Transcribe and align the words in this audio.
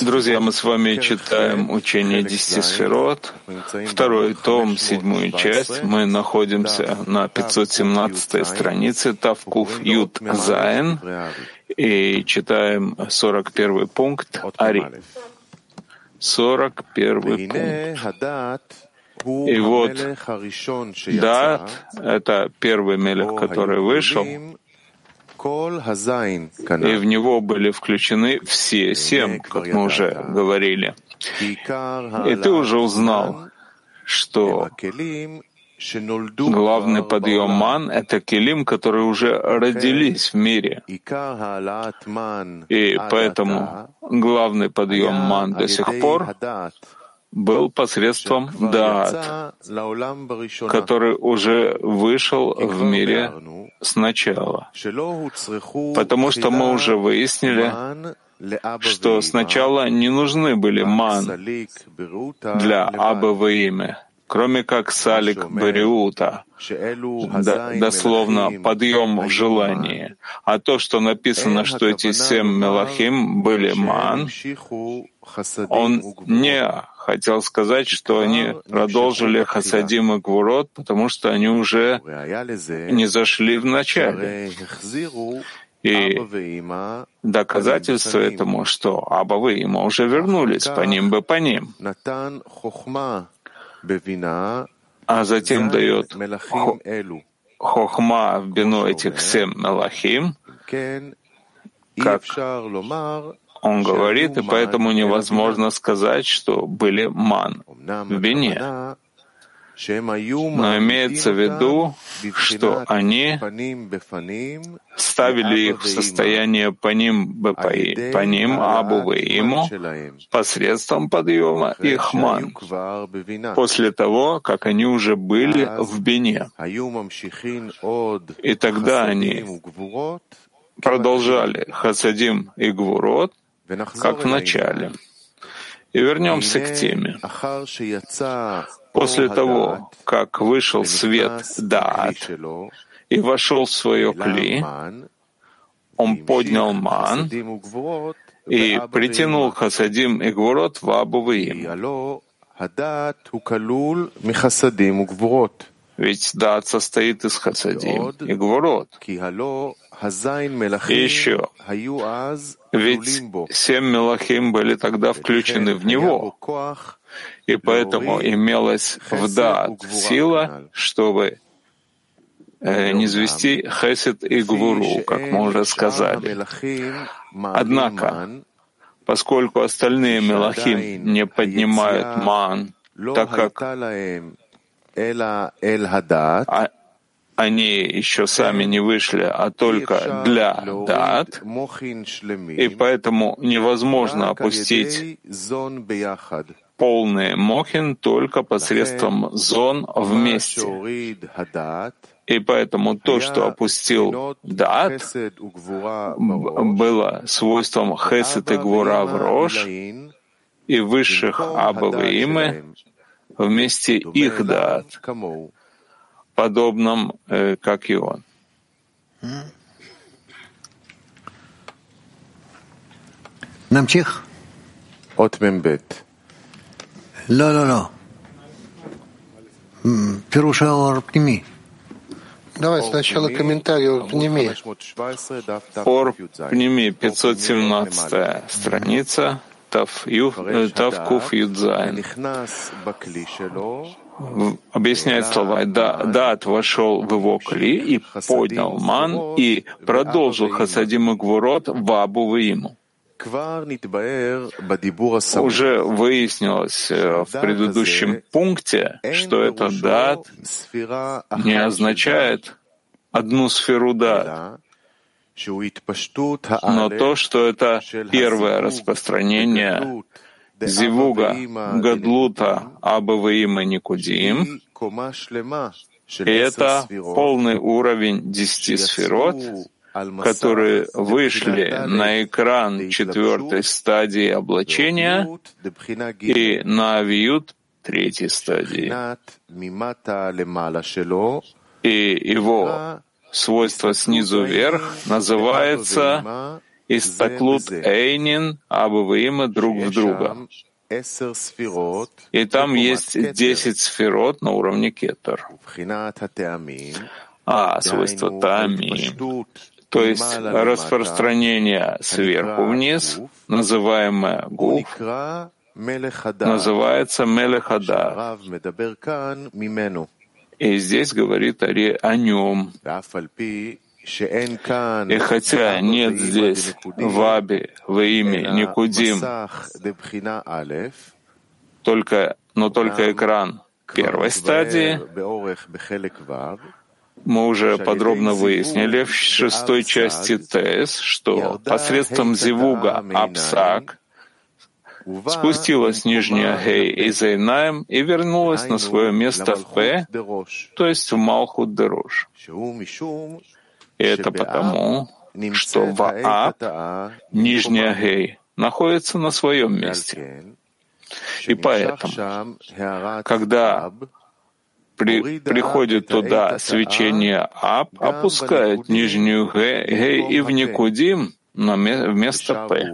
Друзья, 0.00 0.40
мы 0.40 0.52
с 0.52 0.64
вами 0.64 0.96
читаем 0.96 1.70
учение 1.70 2.22
десяти 2.22 2.62
сферот, 2.62 3.34
второй 3.86 4.34
том, 4.34 4.78
седьмую 4.78 5.30
часть. 5.32 5.82
Мы 5.82 6.06
находимся 6.06 6.96
на 7.06 7.28
517 7.28 8.46
странице. 8.46 9.12
Тавкуф 9.14 9.80
Ют 9.82 10.18
Зайн. 10.20 10.98
И 11.76 12.24
читаем 12.24 12.96
41 13.08 13.88
пункт 13.88 14.40
Ари. 14.56 15.02
41 16.18 17.48
пункт. 17.48 18.86
И 19.26 19.58
вот 19.60 19.96
Дат— 21.06 21.70
это 21.96 22.50
первый 22.58 22.96
мелех, 22.96 23.34
который 23.34 23.80
вышел, 23.80 24.24
и 25.36 26.96
в 26.96 27.04
него 27.04 27.40
были 27.40 27.70
включены 27.70 28.40
все 28.44 28.94
семь, 28.94 29.38
как 29.40 29.66
мы 29.66 29.84
уже 29.84 30.24
говорили. 30.28 30.94
И 31.40 32.36
ты 32.36 32.50
уже 32.50 32.78
узнал, 32.78 33.48
что 34.04 34.70
главный 36.38 37.02
подъем 37.02 37.50
ман— 37.50 37.90
это 37.90 38.20
келим, 38.20 38.64
которые 38.64 39.04
уже 39.04 39.38
родились 39.38 40.32
в 40.32 40.36
мире. 40.36 40.82
И 42.68 42.98
поэтому 43.10 43.94
главный 44.00 44.70
подъем 44.70 45.14
ман 45.14 45.52
до 45.52 45.68
сих 45.68 46.00
пор 46.00 46.34
был 47.36 47.70
посредством 47.70 48.50
Даат, 48.58 49.54
который 50.68 51.14
уже 51.20 51.76
вышел 51.82 52.54
в 52.54 52.82
мире 52.82 53.30
сначала. 53.82 54.70
Потому 55.94 56.30
что 56.30 56.50
мы 56.50 56.72
уже 56.72 56.96
выяснили, 56.96 57.70
что 58.80 59.20
сначала 59.20 59.90
не 59.90 60.08
нужны 60.08 60.56
были 60.56 60.82
ман 60.82 61.30
для 62.54 62.84
Абаваимы, 62.84 63.96
кроме 64.26 64.64
как 64.64 64.90
салик 64.90 65.50
Бариута, 65.50 66.44
дословно 67.74 68.50
подъем 68.62 69.20
в 69.20 69.28
желании. 69.28 70.16
А 70.44 70.58
то, 70.58 70.78
что 70.78 71.00
написано, 71.00 71.66
что 71.66 71.86
эти 71.86 72.12
семь 72.12 72.48
мелахим 72.48 73.42
были 73.42 73.74
ман, 73.74 74.30
он 75.68 76.02
не 76.26 76.62
хотел 77.06 77.40
сказать, 77.40 77.88
что 77.88 78.18
они 78.18 78.54
продолжили 78.68 79.44
Хасадим 79.44 80.14
и 80.14 80.18
Гвурот, 80.18 80.70
потому 80.72 81.08
что 81.08 81.30
они 81.30 81.48
уже 81.48 82.00
не 82.90 83.06
зашли 83.06 83.58
в 83.58 83.64
начале. 83.64 84.50
И 85.84 86.20
доказательство 87.22 88.18
этому, 88.18 88.64
что 88.64 89.06
Абавы 89.12 89.52
ему 89.52 89.84
уже 89.84 90.08
вернулись 90.08 90.66
по 90.66 90.80
ним 90.80 91.10
бы 91.10 91.22
по 91.22 91.38
ним. 91.38 91.74
А 95.06 95.24
затем 95.24 95.70
дает 95.70 96.16
хохма 97.58 98.40
в 98.40 98.48
бину 98.48 98.84
этих 98.84 99.20
семь 99.20 99.52
мелахим, 99.54 100.34
как 101.96 102.22
он 103.66 103.82
говорит, 103.82 104.36
и 104.36 104.42
поэтому 104.42 104.92
невозможно 104.92 105.70
сказать, 105.70 106.26
что 106.26 106.66
были 106.66 107.06
ман 107.06 107.62
в 107.66 108.18
бине. 108.18 108.96
Но 109.78 110.78
имеется 110.78 111.32
в 111.32 111.38
виду, 111.38 111.94
что 112.34 112.84
они 112.86 113.38
ставили 114.96 115.58
их 115.68 115.82
в 115.82 115.86
состояние 115.86 116.72
по 116.72 116.88
ним, 116.94 117.42
по 118.12 118.24
ним 118.24 118.58
абу 118.58 119.12
ему 119.12 119.68
посредством 120.30 121.10
подъема 121.10 121.76
их 121.78 122.14
ман, 122.14 122.54
после 123.54 123.92
того, 123.92 124.40
как 124.40 124.64
они 124.64 124.86
уже 124.86 125.14
были 125.14 125.68
в 125.78 126.00
бине. 126.00 126.48
И 128.42 128.54
тогда 128.54 129.04
они 129.04 129.44
продолжали 130.82 131.66
хасадим 131.70 132.50
и 132.56 132.70
гвурот, 132.70 133.32
как 134.00 134.24
в 134.24 134.26
начале. 134.26 134.92
И 135.92 135.98
вернемся 136.00 136.60
к 136.60 136.74
теме. 136.74 137.18
После 138.92 139.28
того, 139.28 139.90
как 140.04 140.40
вышел 140.40 140.84
свет 140.84 141.44
Даат 141.58 142.30
и 143.08 143.20
вошел 143.20 143.64
в 143.64 143.70
свое 143.70 144.12
кли, 144.12 144.64
он 145.96 146.16
поднял 146.26 146.72
ман 146.72 147.28
и 148.46 148.80
притянул 148.92 149.50
Хасадим 149.50 150.22
и 150.22 150.30
Гвурот 150.30 150.82
в 150.82 150.90
Абуваим. 150.90 152.10
Ведь 155.96 156.30
Дат 156.34 156.66
состоит 156.66 157.24
из 157.24 157.36
Хасадим 157.36 158.10
и 158.20 158.34
Гвурот. 158.34 158.88
И 160.88 161.02
еще, 161.02 161.48
ведь 162.72 163.22
семь 163.50 163.84
Мелахим 163.84 164.52
были 164.52 164.74
тогда 164.74 165.12
включены 165.12 165.74
в 165.74 165.86
него, 165.86 166.36
и 167.46 167.56
поэтому 167.56 168.20
имелась 168.20 168.98
в 169.10 169.34
Дат 169.34 169.80
сила, 169.90 170.68
чтобы 170.72 171.38
э, 172.60 172.92
не 172.92 173.06
звести 173.06 173.66
Хесед 173.66 174.22
и 174.24 174.42
Гвуру, 174.42 175.02
как 175.06 175.20
мы 175.32 175.42
уже 175.48 175.64
сказали. 175.64 176.36
Однако, 177.32 178.28
поскольку 179.06 179.60
остальные 179.60 180.20
Мелахим 180.20 181.04
не 181.12 181.26
поднимают 181.26 182.22
ман, 182.24 182.74
так 183.14 183.30
как 183.30 183.62
они 187.36 187.80
еще 187.80 188.26
сами 188.26 188.64
не 188.64 188.80
вышли, 188.80 189.22
а 189.22 189.50
только 189.50 190.22
для 190.24 190.64
дат, 190.86 191.42
и 192.56 192.68
поэтому 192.68 193.36
невозможно 193.40 194.30
опустить 194.30 195.18
полный 196.76 197.36
мохин 197.36 197.96
только 197.96 198.42
посредством 198.42 199.30
зон 199.36 199.86
вместе. 199.94 200.62
И 202.26 202.40
поэтому 202.40 202.98
то, 202.98 203.20
что 203.20 203.46
опустил 203.46 204.36
дат, 204.42 205.14
было 206.18 207.22
свойством 207.26 207.96
хесед 207.96 208.50
и 208.50 208.56
гвура 208.56 209.04
в 209.04 209.16
рож 209.16 209.64
и 209.66 210.80
высших 210.80 211.40
абавы 211.40 212.22
имы 212.22 212.64
вместе 213.38 213.98
их 213.98 214.44
дат 214.44 215.00
подобном, 216.35 217.13
э, 217.27 217.55
как 217.55 217.89
и 217.89 217.95
он. 217.95 218.23
נמשיך? 223.71 224.21
אות 225.17 225.41
מ"ב. 225.41 225.75
לא, 227.29 227.53
לא, 227.53 227.67
לא. 227.67 227.89
פירוש 230.29 230.61
האור 230.61 230.99
פנימי. 230.99 231.43
Давай 232.61 232.83
сначала 232.83 233.29
комментарий 233.29 233.89
о 233.89 234.05
Пнеми. 234.05 234.53
Ор 235.85 236.13
Пнеми, 236.51 236.91
517 236.91 238.43
страница, 238.49 239.39
Тав, 239.69 240.03
ю, 240.05 240.31
тав 240.75 241.07
Куф 241.07 241.33
Юдзайн 241.33 242.03
объясняет 244.72 245.26
слова 245.26 245.64
«Да, 245.64 246.04
Дат 246.04 246.46
вошел 246.46 247.02
в 247.02 247.12
его 247.12 247.38
кли 247.38 247.96
и 247.96 248.02
поднял 248.26 248.78
ман 248.78 249.34
и 249.36 249.64
продолжил 249.84 250.48
Хасадим 250.48 251.10
и 251.10 251.16
Гвурот 251.16 251.68
в 251.68 251.92
Абу 251.92 252.36
ему». 252.36 252.76
Уже 255.40 255.82
выяснилось 255.82 256.90
э, 256.90 257.24
в 257.24 257.40
предыдущем 257.40 258.22
пункте, 258.30 259.00
что 259.12 259.42
это 259.42 259.70
дат 259.70 260.26
не 261.44 261.54
означает 261.54 262.56
одну 263.10 263.48
сферу 263.48 263.94
дат, 263.94 264.60
но 266.62 266.88
то, 266.88 267.16
что 267.16 267.48
это 267.48 267.80
первое 268.10 268.60
распространение 268.60 270.02
Зивуга, 270.60 271.36
Гадлута, 271.80 272.72
Абаваима, 272.80 273.64
Никудим, 273.64 274.60
и 276.18 276.30
это 276.30 276.86
полный 276.88 277.56
уровень 277.56 278.30
десяти 278.30 278.76
сферот, 278.76 279.36
которые 280.22 280.86
вышли 280.94 281.84
на 281.86 282.22
экран 282.22 282.88
четвертой 282.90 283.64
стадии 283.64 284.28
облачения 284.28 285.38
и 286.20 286.60
на 286.64 286.98
авиют 286.98 287.54
третьей 287.82 288.28
стадии. 288.28 288.92
И 291.82 292.30
его 292.32 293.00
свойство 293.30 293.94
снизу 293.94 294.44
вверх 294.44 294.94
называется 295.06 296.60
Истаклут 296.88 297.70
Эйнин, 297.70 298.58
Аба 298.68 299.48
друг 299.48 299.76
в 299.78 299.90
друга. 299.92 300.36
И 302.32 302.44
там 302.44 302.74
есть 302.74 303.32
десять 303.32 303.80
сферот 303.80 304.40
на 304.40 304.52
уровне 304.52 304.92
кетер. 304.92 305.48
А, 307.44 307.80
свойство 307.80 308.40
тами, 308.40 309.16
то 309.88 310.04
есть 310.04 310.38
распространение 310.38 311.96
сверху 312.00 312.64
вниз, 312.64 313.20
называемое 313.48 314.46
гуф, 314.50 314.86
называется 315.74 317.24
Мелехада. 317.24 318.38
И 320.58 320.78
здесь 320.78 321.12
говорит 321.12 321.62
Ари 321.62 321.98
о 322.00 322.16
нем. 322.16 322.72
И 324.06 325.18
хотя 325.18 325.80
нет 325.80 326.18
здесь 326.20 326.74
в 326.82 327.20
Абе, 327.22 327.74
в 327.86 327.98
имя 328.00 328.50
Никудим, 328.52 329.20
только, 331.82 332.36
но 332.54 332.70
только 332.70 333.10
экран 333.12 333.62
первой 333.92 334.30
стадии, 334.30 335.00
мы 337.24 337.48
уже 337.48 337.78
подробно 337.78 338.34
выяснили 338.34 339.02
в 339.02 339.12
шестой 339.12 339.82
части 339.82 340.38
ТС, 340.38 340.98
что 341.00 341.60
посредством 341.64 342.36
зивуга 342.36 343.04
Апсак 343.12 343.98
спустилась 345.28 346.04
нижняя 346.04 346.62
Гей 346.64 346.90
из 346.90 347.22
Эйнаем 347.22 347.82
и 347.88 348.02
вернулась 348.02 348.68
на 348.68 348.78
свое 348.78 349.12
место 349.12 349.56
в 349.56 349.72
П, 349.72 350.06
то 350.76 350.86
есть 350.86 351.10
в 351.10 351.16
Малхут 351.16 351.74
Дерош. 351.74 352.28
И 353.98 354.04
это 354.04 354.30
потому, 354.30 355.08
что 355.52 355.86
в 355.86 356.02
А 356.02 357.12
нижняя 357.32 357.94
Гей 357.94 358.38
находится 358.56 359.18
на 359.18 359.30
своем 359.30 359.78
месте. 359.80 360.44
И 361.46 361.54
поэтому, 361.54 362.58
когда 363.24 363.92
при, 364.96 365.40
приходит 365.40 366.08
туда 366.08 366.58
свечение 366.58 367.38
Аб, 367.38 367.90
опускает 368.00 368.88
нижнюю 368.88 369.50
Гей 369.52 370.26
и 370.28 370.40
в 370.40 370.50
Никудим 370.50 371.34
вместо 371.54 372.66
П. 372.66 372.92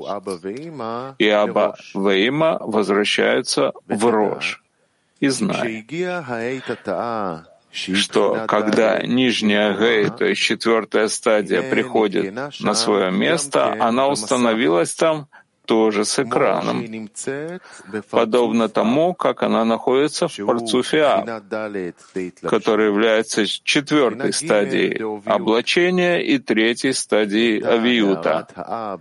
И 1.19 1.29
Аба 1.29 1.77
Вейма 1.95 2.59
возвращаются 2.61 3.73
в 3.87 4.07
Рож. 4.07 4.63
И 5.21 5.29
знай, 5.29 5.87
что 7.73 8.45
когда 8.47 9.01
нижняя 9.01 9.77
Гей, 9.77 10.11
то 10.11 10.25
есть 10.27 10.41
четвертая 10.41 11.09
стадия, 11.09 11.63
приходит 11.63 12.35
на 12.61 12.75
свое 12.75 13.11
место, 13.11 13.77
она 13.81 14.09
установилась 14.09 14.95
там 14.95 15.29
тоже 15.65 16.05
с 16.05 16.19
экраном, 16.19 17.09
подобно 18.11 18.69
тому, 18.69 19.15
как 19.15 19.43
она 19.43 19.65
находится 19.65 20.29
в 20.29 20.37
парцуфе 20.37 21.03
А, 21.05 21.43
который 22.43 22.87
является 22.87 23.47
четвертой 23.47 24.33
стадией 24.33 25.01
облачения 25.25 26.19
и 26.19 26.39
третьей 26.39 26.93
стадией 26.93 27.63
авиута, 27.63 28.99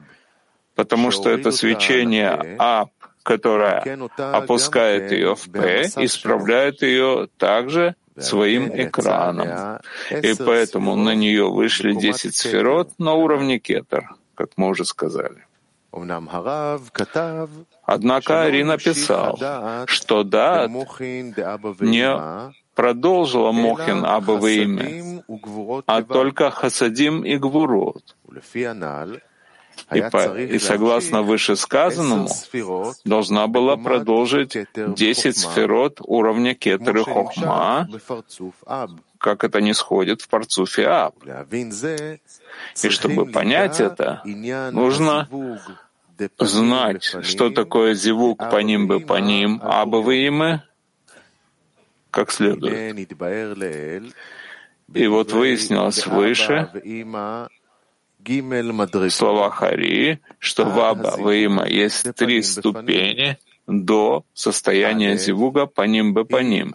потому 0.75 1.11
что 1.11 1.29
это 1.29 1.51
свечение 1.51 2.55
А, 2.59 2.85
которое 3.23 4.07
опускает 4.17 5.11
ее 5.11 5.35
в 5.35 5.49
П, 5.51 5.83
исправляет 5.97 6.83
ее 6.83 7.27
также 7.37 7.95
своим 8.17 8.69
экраном. 8.73 9.79
И 10.09 10.33
поэтому 10.37 10.95
на 10.95 11.15
нее 11.15 11.49
вышли 11.49 11.93
10 11.93 12.35
сферот 12.35 12.89
на 12.97 13.13
уровне 13.13 13.59
кетер, 13.59 14.09
как 14.35 14.49
мы 14.57 14.69
уже 14.69 14.85
сказали. 14.85 15.45
Однако 17.85 18.43
Ари 18.43 18.63
написал, 18.63 19.37
что 19.87 20.23
да, 20.23 20.67
не 21.79 22.53
продолжила 22.75 23.51
Мохин 23.51 24.05
Абава 24.05 24.47
имя, 24.47 25.23
а 25.85 26.01
только 26.01 26.49
Хасадим 26.49 27.25
и 27.25 27.37
Гвурот. 27.37 28.15
И, 29.91 30.01
по, 30.01 30.37
и 30.37 30.59
согласно 30.59 31.21
вышесказанному, 31.21 32.29
должна 33.05 33.47
была 33.47 33.77
продолжить 33.77 34.55
10 34.75 35.37
сферот 35.37 35.99
уровня 36.01 36.55
Кетер 36.55 37.03
Хохма, 37.03 37.87
как 39.17 39.43
это 39.43 39.61
не 39.61 39.73
сходит 39.73 40.21
в 40.21 40.27
парцуфе 40.29 40.87
Аб. 40.87 41.15
И 42.83 42.89
чтобы 42.89 43.25
понять 43.25 43.79
это, 43.79 44.21
нужно 44.71 45.27
знать, 46.39 47.03
что 47.23 47.49
такое 47.49 47.93
зивук 47.93 48.37
по 48.49 48.61
ним 48.61 48.87
бы 48.87 48.99
по 48.99 49.19
ним, 49.19 49.59
абавы 49.63 50.61
как 52.11 52.31
следует. 52.31 53.09
И 54.93 55.07
вот 55.07 55.31
выяснилось 55.31 56.05
выше, 56.05 56.69
в 58.25 59.09
словах 59.09 59.55
Хари, 59.55 60.19
что 60.39 60.65
в 60.65 60.79
Аба 60.79 61.15
Ваима 61.17 61.67
есть 61.67 62.13
три 62.15 62.41
ступени 62.41 63.37
до 63.67 64.25
состояния 64.33 65.17
зивуга 65.17 65.65
по 65.65 65.83
ним 65.83 66.13
бы 66.13 66.25
по 66.25 66.41
ним. 66.41 66.73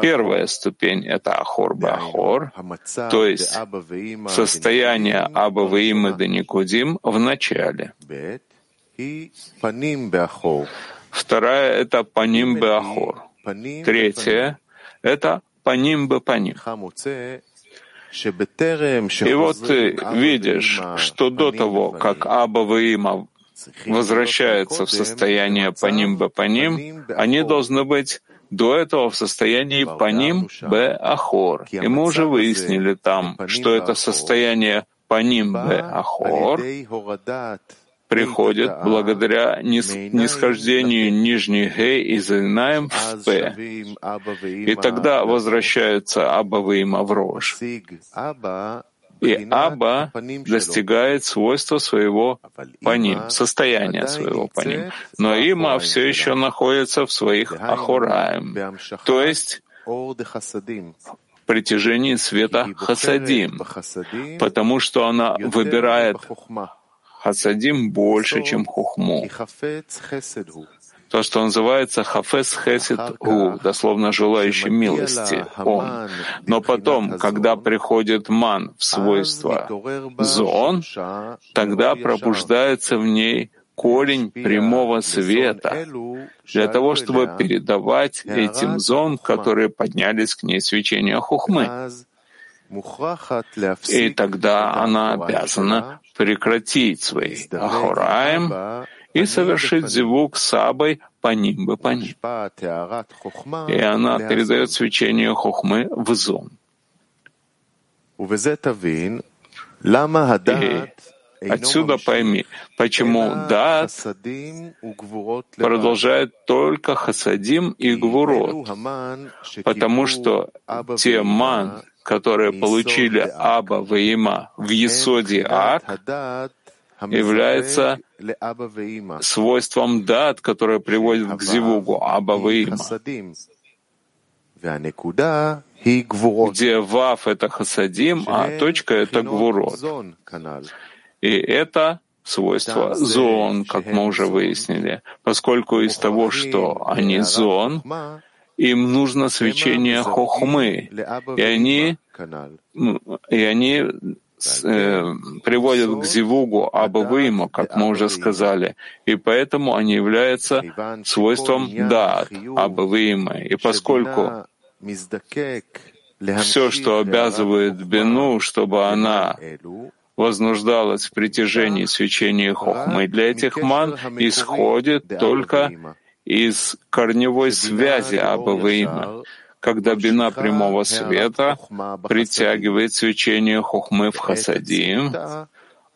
Первая 0.00 0.46
ступень— 0.46 1.06
это 1.06 1.34
ахор 1.34 1.74
бы 1.74 1.90
ахор, 1.90 2.52
то 3.10 3.26
есть 3.26 3.56
состояние 4.28 5.20
Аба 5.34 5.60
Ваима 5.60 6.12
до 6.12 6.26
Никудим 6.26 6.98
в 7.02 7.18
начале. 7.18 7.92
Вторая— 11.10 11.72
это 11.82 12.04
паним 12.04 12.58
бы 12.58 12.76
ахор. 12.76 13.22
Третья— 13.84 14.58
это 15.02 15.42
паним 15.62 16.08
бы 16.08 16.20
паним. 16.20 16.56
И 18.12 19.34
вот 19.34 19.56
ты 19.66 19.96
видишь, 20.14 20.80
что 20.96 21.30
до 21.30 21.50
того, 21.52 21.92
как 21.92 22.26
Аба 22.26 22.60
Ваима 22.60 23.26
возвращаются 23.86 24.86
в 24.86 24.90
состояние 24.90 25.72
по 25.72 25.86
ним 25.86 26.16
б 26.16 26.28
по 26.28 26.42
ним, 26.42 27.04
они 27.08 27.42
должны 27.42 27.84
быть 27.84 28.20
до 28.50 28.76
этого 28.76 29.08
в 29.08 29.16
состоянии 29.16 29.84
по 29.84 30.10
ним 30.10 30.48
б 30.60 30.96
ахор. 31.00 31.66
И 31.70 31.88
мы 31.88 32.02
уже 32.02 32.26
выяснили 32.26 32.94
там, 32.94 33.38
что 33.46 33.74
это 33.74 33.94
состояние 33.94 34.84
по 35.08 35.22
ним 35.22 35.52
б 35.52 35.80
ахор 35.80 36.60
приходит 38.12 38.72
благодаря 38.84 39.60
нисхождению 39.62 41.12
нижней 41.12 41.68
Г 41.68 42.00
из 42.02 42.30
Инаем 42.30 42.88
в 42.88 43.24
П. 43.24 43.54
И 44.42 44.74
тогда 44.74 45.24
возвращается 45.24 46.36
Абавыима 46.38 47.02
в 47.02 47.12
Рож. 47.12 47.56
И 49.20 49.48
Аба 49.50 50.10
достигает 50.46 51.24
свойства 51.24 51.78
своего 51.78 52.40
паним, 52.82 53.30
состояния 53.30 54.06
своего 54.08 54.48
паним. 54.48 54.90
Но 55.18 55.36
Има 55.36 55.78
все 55.78 56.08
еще 56.08 56.34
находится 56.34 57.06
в 57.06 57.12
своих 57.12 57.52
ахураем, 57.52 58.56
то 59.04 59.22
есть 59.22 59.62
притяжении 61.46 62.14
света 62.16 62.68
хасадим, 62.76 63.60
потому 64.38 64.80
что 64.80 65.06
она 65.06 65.36
выбирает 65.38 66.16
хасадим 67.22 67.90
больше, 67.92 68.42
чем 68.42 68.64
хухму. 68.64 69.28
То, 71.08 71.22
что 71.22 71.44
называется 71.44 72.04
хафес 72.04 72.58
хесед 72.64 73.18
гу, 73.18 73.58
дословно 73.62 74.12
желающий 74.12 74.70
милости, 74.70 75.44
он. 75.58 76.08
Но 76.46 76.60
потом, 76.62 77.18
когда 77.18 77.56
приходит 77.56 78.28
ман 78.30 78.74
в 78.78 78.84
свойство 78.84 79.68
зон, 80.18 80.82
тогда 81.52 81.94
пробуждается 81.94 82.96
в 82.96 83.04
ней 83.04 83.50
корень 83.74 84.30
прямого 84.30 85.00
света 85.00 85.86
для 86.52 86.68
того, 86.68 86.94
чтобы 86.94 87.30
передавать 87.38 88.22
этим 88.24 88.78
зон, 88.78 89.18
которые 89.18 89.68
поднялись 89.68 90.34
к 90.34 90.42
ней 90.42 90.60
свечению 90.60 91.20
хухмы. 91.20 91.90
И 93.88 94.10
тогда 94.10 94.74
она 94.74 95.12
обязана 95.12 96.00
прекратить 96.16 97.02
свои 97.02 97.36
ахураем 97.50 98.86
и 99.12 99.26
совершить 99.26 99.88
зивук 99.88 100.36
сабой 100.36 101.00
по 101.20 101.34
ним 101.34 101.66
бы 101.66 101.76
по 101.76 101.88
ним. 101.88 102.14
И 103.68 103.78
она 103.80 104.18
передает 104.18 104.70
свечение 104.70 105.34
хухмы 105.34 105.88
в 105.90 106.14
зон. 106.14 106.50
И 111.42 111.48
отсюда 111.48 111.98
пойми, 111.98 112.46
почему 112.78 113.34
дат 113.48 113.90
продолжает 115.56 116.46
только 116.46 116.94
хасадим 116.94 117.72
и 117.72 117.96
гвурот, 117.96 118.68
потому 119.64 120.06
что 120.06 120.50
те 120.96 121.22
ман, 121.22 121.82
которые 122.02 122.52
получили 122.52 123.20
Аба 123.20 123.82
Ваима 123.82 124.50
в 124.56 124.68
Есоде 124.68 125.44
Ак, 125.48 125.82
является 127.08 127.98
свойством 129.20 130.04
дат, 130.04 130.40
которое 130.40 130.78
приводит 130.78 131.28
к 131.36 131.42
зивугу 131.42 132.02
Абаваима, 132.02 132.76
где 136.50 136.78
вав— 136.78 137.26
это 137.26 137.48
хасадим, 137.48 138.24
а 138.28 138.58
точка— 138.58 138.94
это 139.04 139.22
гвурот. 139.22 139.80
И 141.20 141.30
это 141.30 142.00
свойство 142.22 142.94
зон, 142.94 143.64
как 143.64 143.86
мы 143.86 144.04
уже 144.06 144.26
выяснили, 144.26 145.02
поскольку 145.24 145.80
из 145.80 145.98
того, 145.98 146.30
что 146.30 146.86
они 146.86 147.18
зон, 147.20 147.82
им 148.70 148.92
нужно 148.92 149.28
свечение 149.28 150.02
хохмы, 150.02 150.88
и 151.36 151.42
они, 151.42 151.96
и 153.28 153.42
они 153.42 153.74
э, 153.74 155.14
приводят 155.42 155.90
к 156.00 156.04
зивугу 156.04 156.70
абавыма, 156.72 157.48
как 157.48 157.74
мы 157.74 157.88
уже 157.88 158.08
сказали, 158.08 158.76
и 159.04 159.16
поэтому 159.16 159.74
они 159.74 159.94
являются 159.94 160.62
свойством 161.04 161.88
дат 161.88 162.28
абавыма. 162.56 163.38
И 163.38 163.56
поскольку 163.56 164.46
все, 166.38 166.70
что 166.70 167.00
обязывает 167.00 167.84
бину, 167.84 168.38
чтобы 168.38 168.86
она 168.86 169.36
вознуждалась 170.16 171.06
в 171.06 171.10
притяжении 171.10 171.86
свечения 171.86 172.54
хохмы 172.54 173.08
для 173.08 173.32
этих 173.32 173.56
ман, 173.56 173.98
исходит 174.18 175.08
только 175.18 175.72
из 176.24 176.76
корневой 176.90 177.52
связи 177.52 178.16
Абаваима, 178.16 179.22
когда 179.60 179.94
бина 179.94 180.30
прямого 180.30 180.84
света 180.84 181.56
притягивает 182.08 182.92
свечение 182.92 183.62
хохмы 183.62 184.10
в 184.10 184.18
хасадим, 184.18 185.12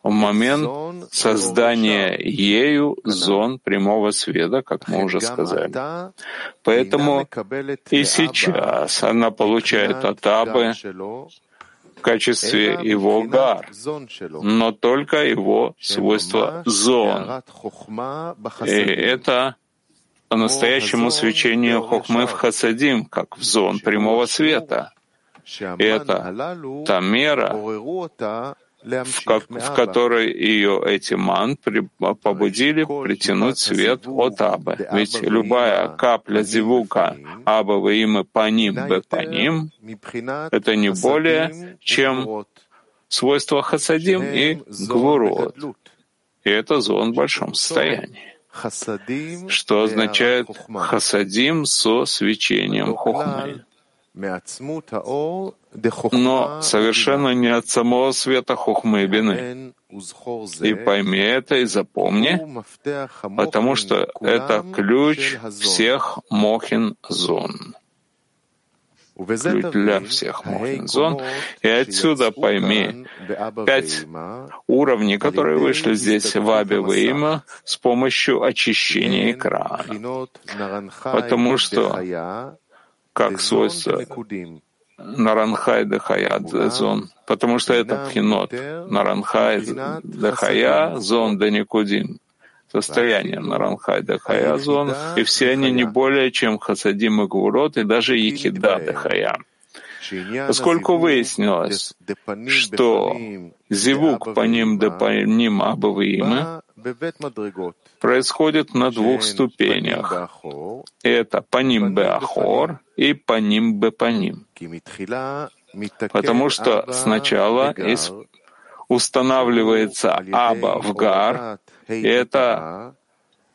в 0.03 0.11
момент 0.11 1.11
создания 1.11 2.15
ею 2.17 2.95
зон 3.03 3.59
прямого 3.59 4.11
света, 4.11 4.61
как 4.61 4.87
мы 4.87 5.03
уже 5.03 5.19
сказали. 5.19 5.71
Поэтому 6.63 7.27
и 7.89 8.03
сейчас 8.05 9.03
она 9.03 9.31
получает 9.31 10.05
от 10.05 10.25
Абы 10.25 10.73
в 11.97 12.01
качестве 12.01 12.77
его 12.81 13.23
гар, 13.23 13.69
но 14.29 14.71
только 14.71 15.25
его 15.25 15.75
свойство 15.79 16.61
зон. 16.65 17.43
И 18.63 18.71
это 18.71 19.55
по-настоящему 20.27 21.11
свечению 21.11 21.81
хохмы 21.81 22.25
в 22.25 22.31
хасадим, 22.31 23.05
как 23.05 23.37
в 23.37 23.43
зон 23.43 23.79
прямого 23.79 24.25
света. 24.25 24.91
Это 25.77 26.33
та 26.85 26.99
мера, 26.99 27.53
в, 28.83 29.23
как, 29.25 29.49
в 29.49 29.75
которой 29.75 30.31
ее 30.31 30.81
эти 30.85 31.13
ман 31.13 31.57
побудили 32.21 32.83
притянуть 32.83 33.57
свет 33.57 34.03
от 34.05 34.41
Абы. 34.41 34.77
Ведь 34.91 35.21
любая 35.21 35.89
капля 35.89 36.41
зивука 36.43 37.15
Аба 37.45 37.73
во 37.73 37.91
имя 37.93 38.23
по 38.23 38.49
ним, 38.49 38.75
б 38.75 39.01
по 39.07 39.23
ним, 39.25 39.71
это 40.51 40.75
не 40.75 40.89
более, 40.89 41.77
чем 41.79 42.45
свойство 43.07 43.61
хасадим 43.61 44.23
и 44.23 44.61
гвурот. 44.87 45.55
И 46.43 46.49
это 46.49 46.81
зон 46.81 47.11
в 47.11 47.15
большом 47.15 47.53
состоянии 47.53 48.36
что 49.49 49.83
означает 49.83 50.47
хасадим 50.73 51.65
со 51.65 52.05
свечением 52.05 52.95
хохмы. 52.95 53.65
Но 56.11 56.61
совершенно 56.61 57.33
не 57.35 57.47
от 57.47 57.67
самого 57.67 58.11
света 58.11 58.55
хохмы 58.55 59.03
и 59.03 59.07
бины. 59.07 59.73
И 60.61 60.73
пойми 60.73 61.19
это 61.19 61.57
и 61.57 61.65
запомни, 61.65 62.39
потому 63.21 63.75
что 63.75 64.09
это 64.21 64.65
ключ 64.73 65.37
всех 65.59 66.19
мохин 66.29 66.95
зон 67.07 67.75
ключ 69.17 69.63
для 69.73 69.99
всех 70.01 70.45
мохинзон. 70.45 71.21
И 71.61 71.67
отсюда 71.67 72.31
пойми 72.31 73.07
пять 73.65 74.05
уровней, 74.67 75.17
которые 75.17 75.57
вышли 75.57 75.93
здесь 75.95 76.35
в 76.35 76.49
Абе 76.49 76.77
Вейма 76.77 77.43
с 77.63 77.77
помощью 77.77 78.43
очищения 78.43 79.31
экрана. 79.31 80.27
Потому 81.03 81.57
что, 81.57 82.57
как 83.13 83.41
свойство 83.41 84.03
Наранхай 84.97 85.85
Дахая 85.85 86.39
зон, 86.71 87.09
потому 87.27 87.59
что 87.59 87.73
это 87.73 88.07
пхинот. 88.07 88.51
Наранхай 88.51 89.61
Дахая 90.03 90.97
зон 90.97 91.37
Даникудим 91.37 92.19
состояние 92.71 93.39
Наранхай 93.39 94.01
Дахая 94.01 94.57
зон, 94.57 94.93
и 95.15 95.23
все 95.23 95.51
они 95.51 95.71
не 95.71 95.85
более 95.85 96.31
чем 96.31 96.59
Хасадим 96.59 97.21
и 97.21 97.27
Гвурот, 97.27 97.77
и 97.77 97.83
даже 97.83 98.17
Ехида 98.17 98.81
Дахая. 98.85 99.37
Поскольку 100.47 100.97
выяснилось, 100.97 101.93
что 102.47 103.17
зивук 103.69 104.33
по 104.33 104.41
ним 104.45 104.79
да 104.79 104.89
по 104.89 105.11
ним 105.25 105.61
Абавиимы 105.61 106.61
происходит 107.99 108.73
на 108.73 108.91
двух 108.91 109.23
ступенях. 109.23 110.31
Это 111.03 111.41
по 111.41 111.57
ним 111.59 111.93
Беахор 111.93 112.79
и 112.95 113.13
по 113.13 113.39
ним 113.39 113.79
Бепаним. 113.79 114.45
Потому 116.11 116.49
что 116.49 116.91
сначала 116.91 117.73
устанавливается 118.89 120.15
Аба 120.31 120.79
в 120.81 120.93
Гар, 120.93 121.59
и 121.87 122.01
это 122.01 122.95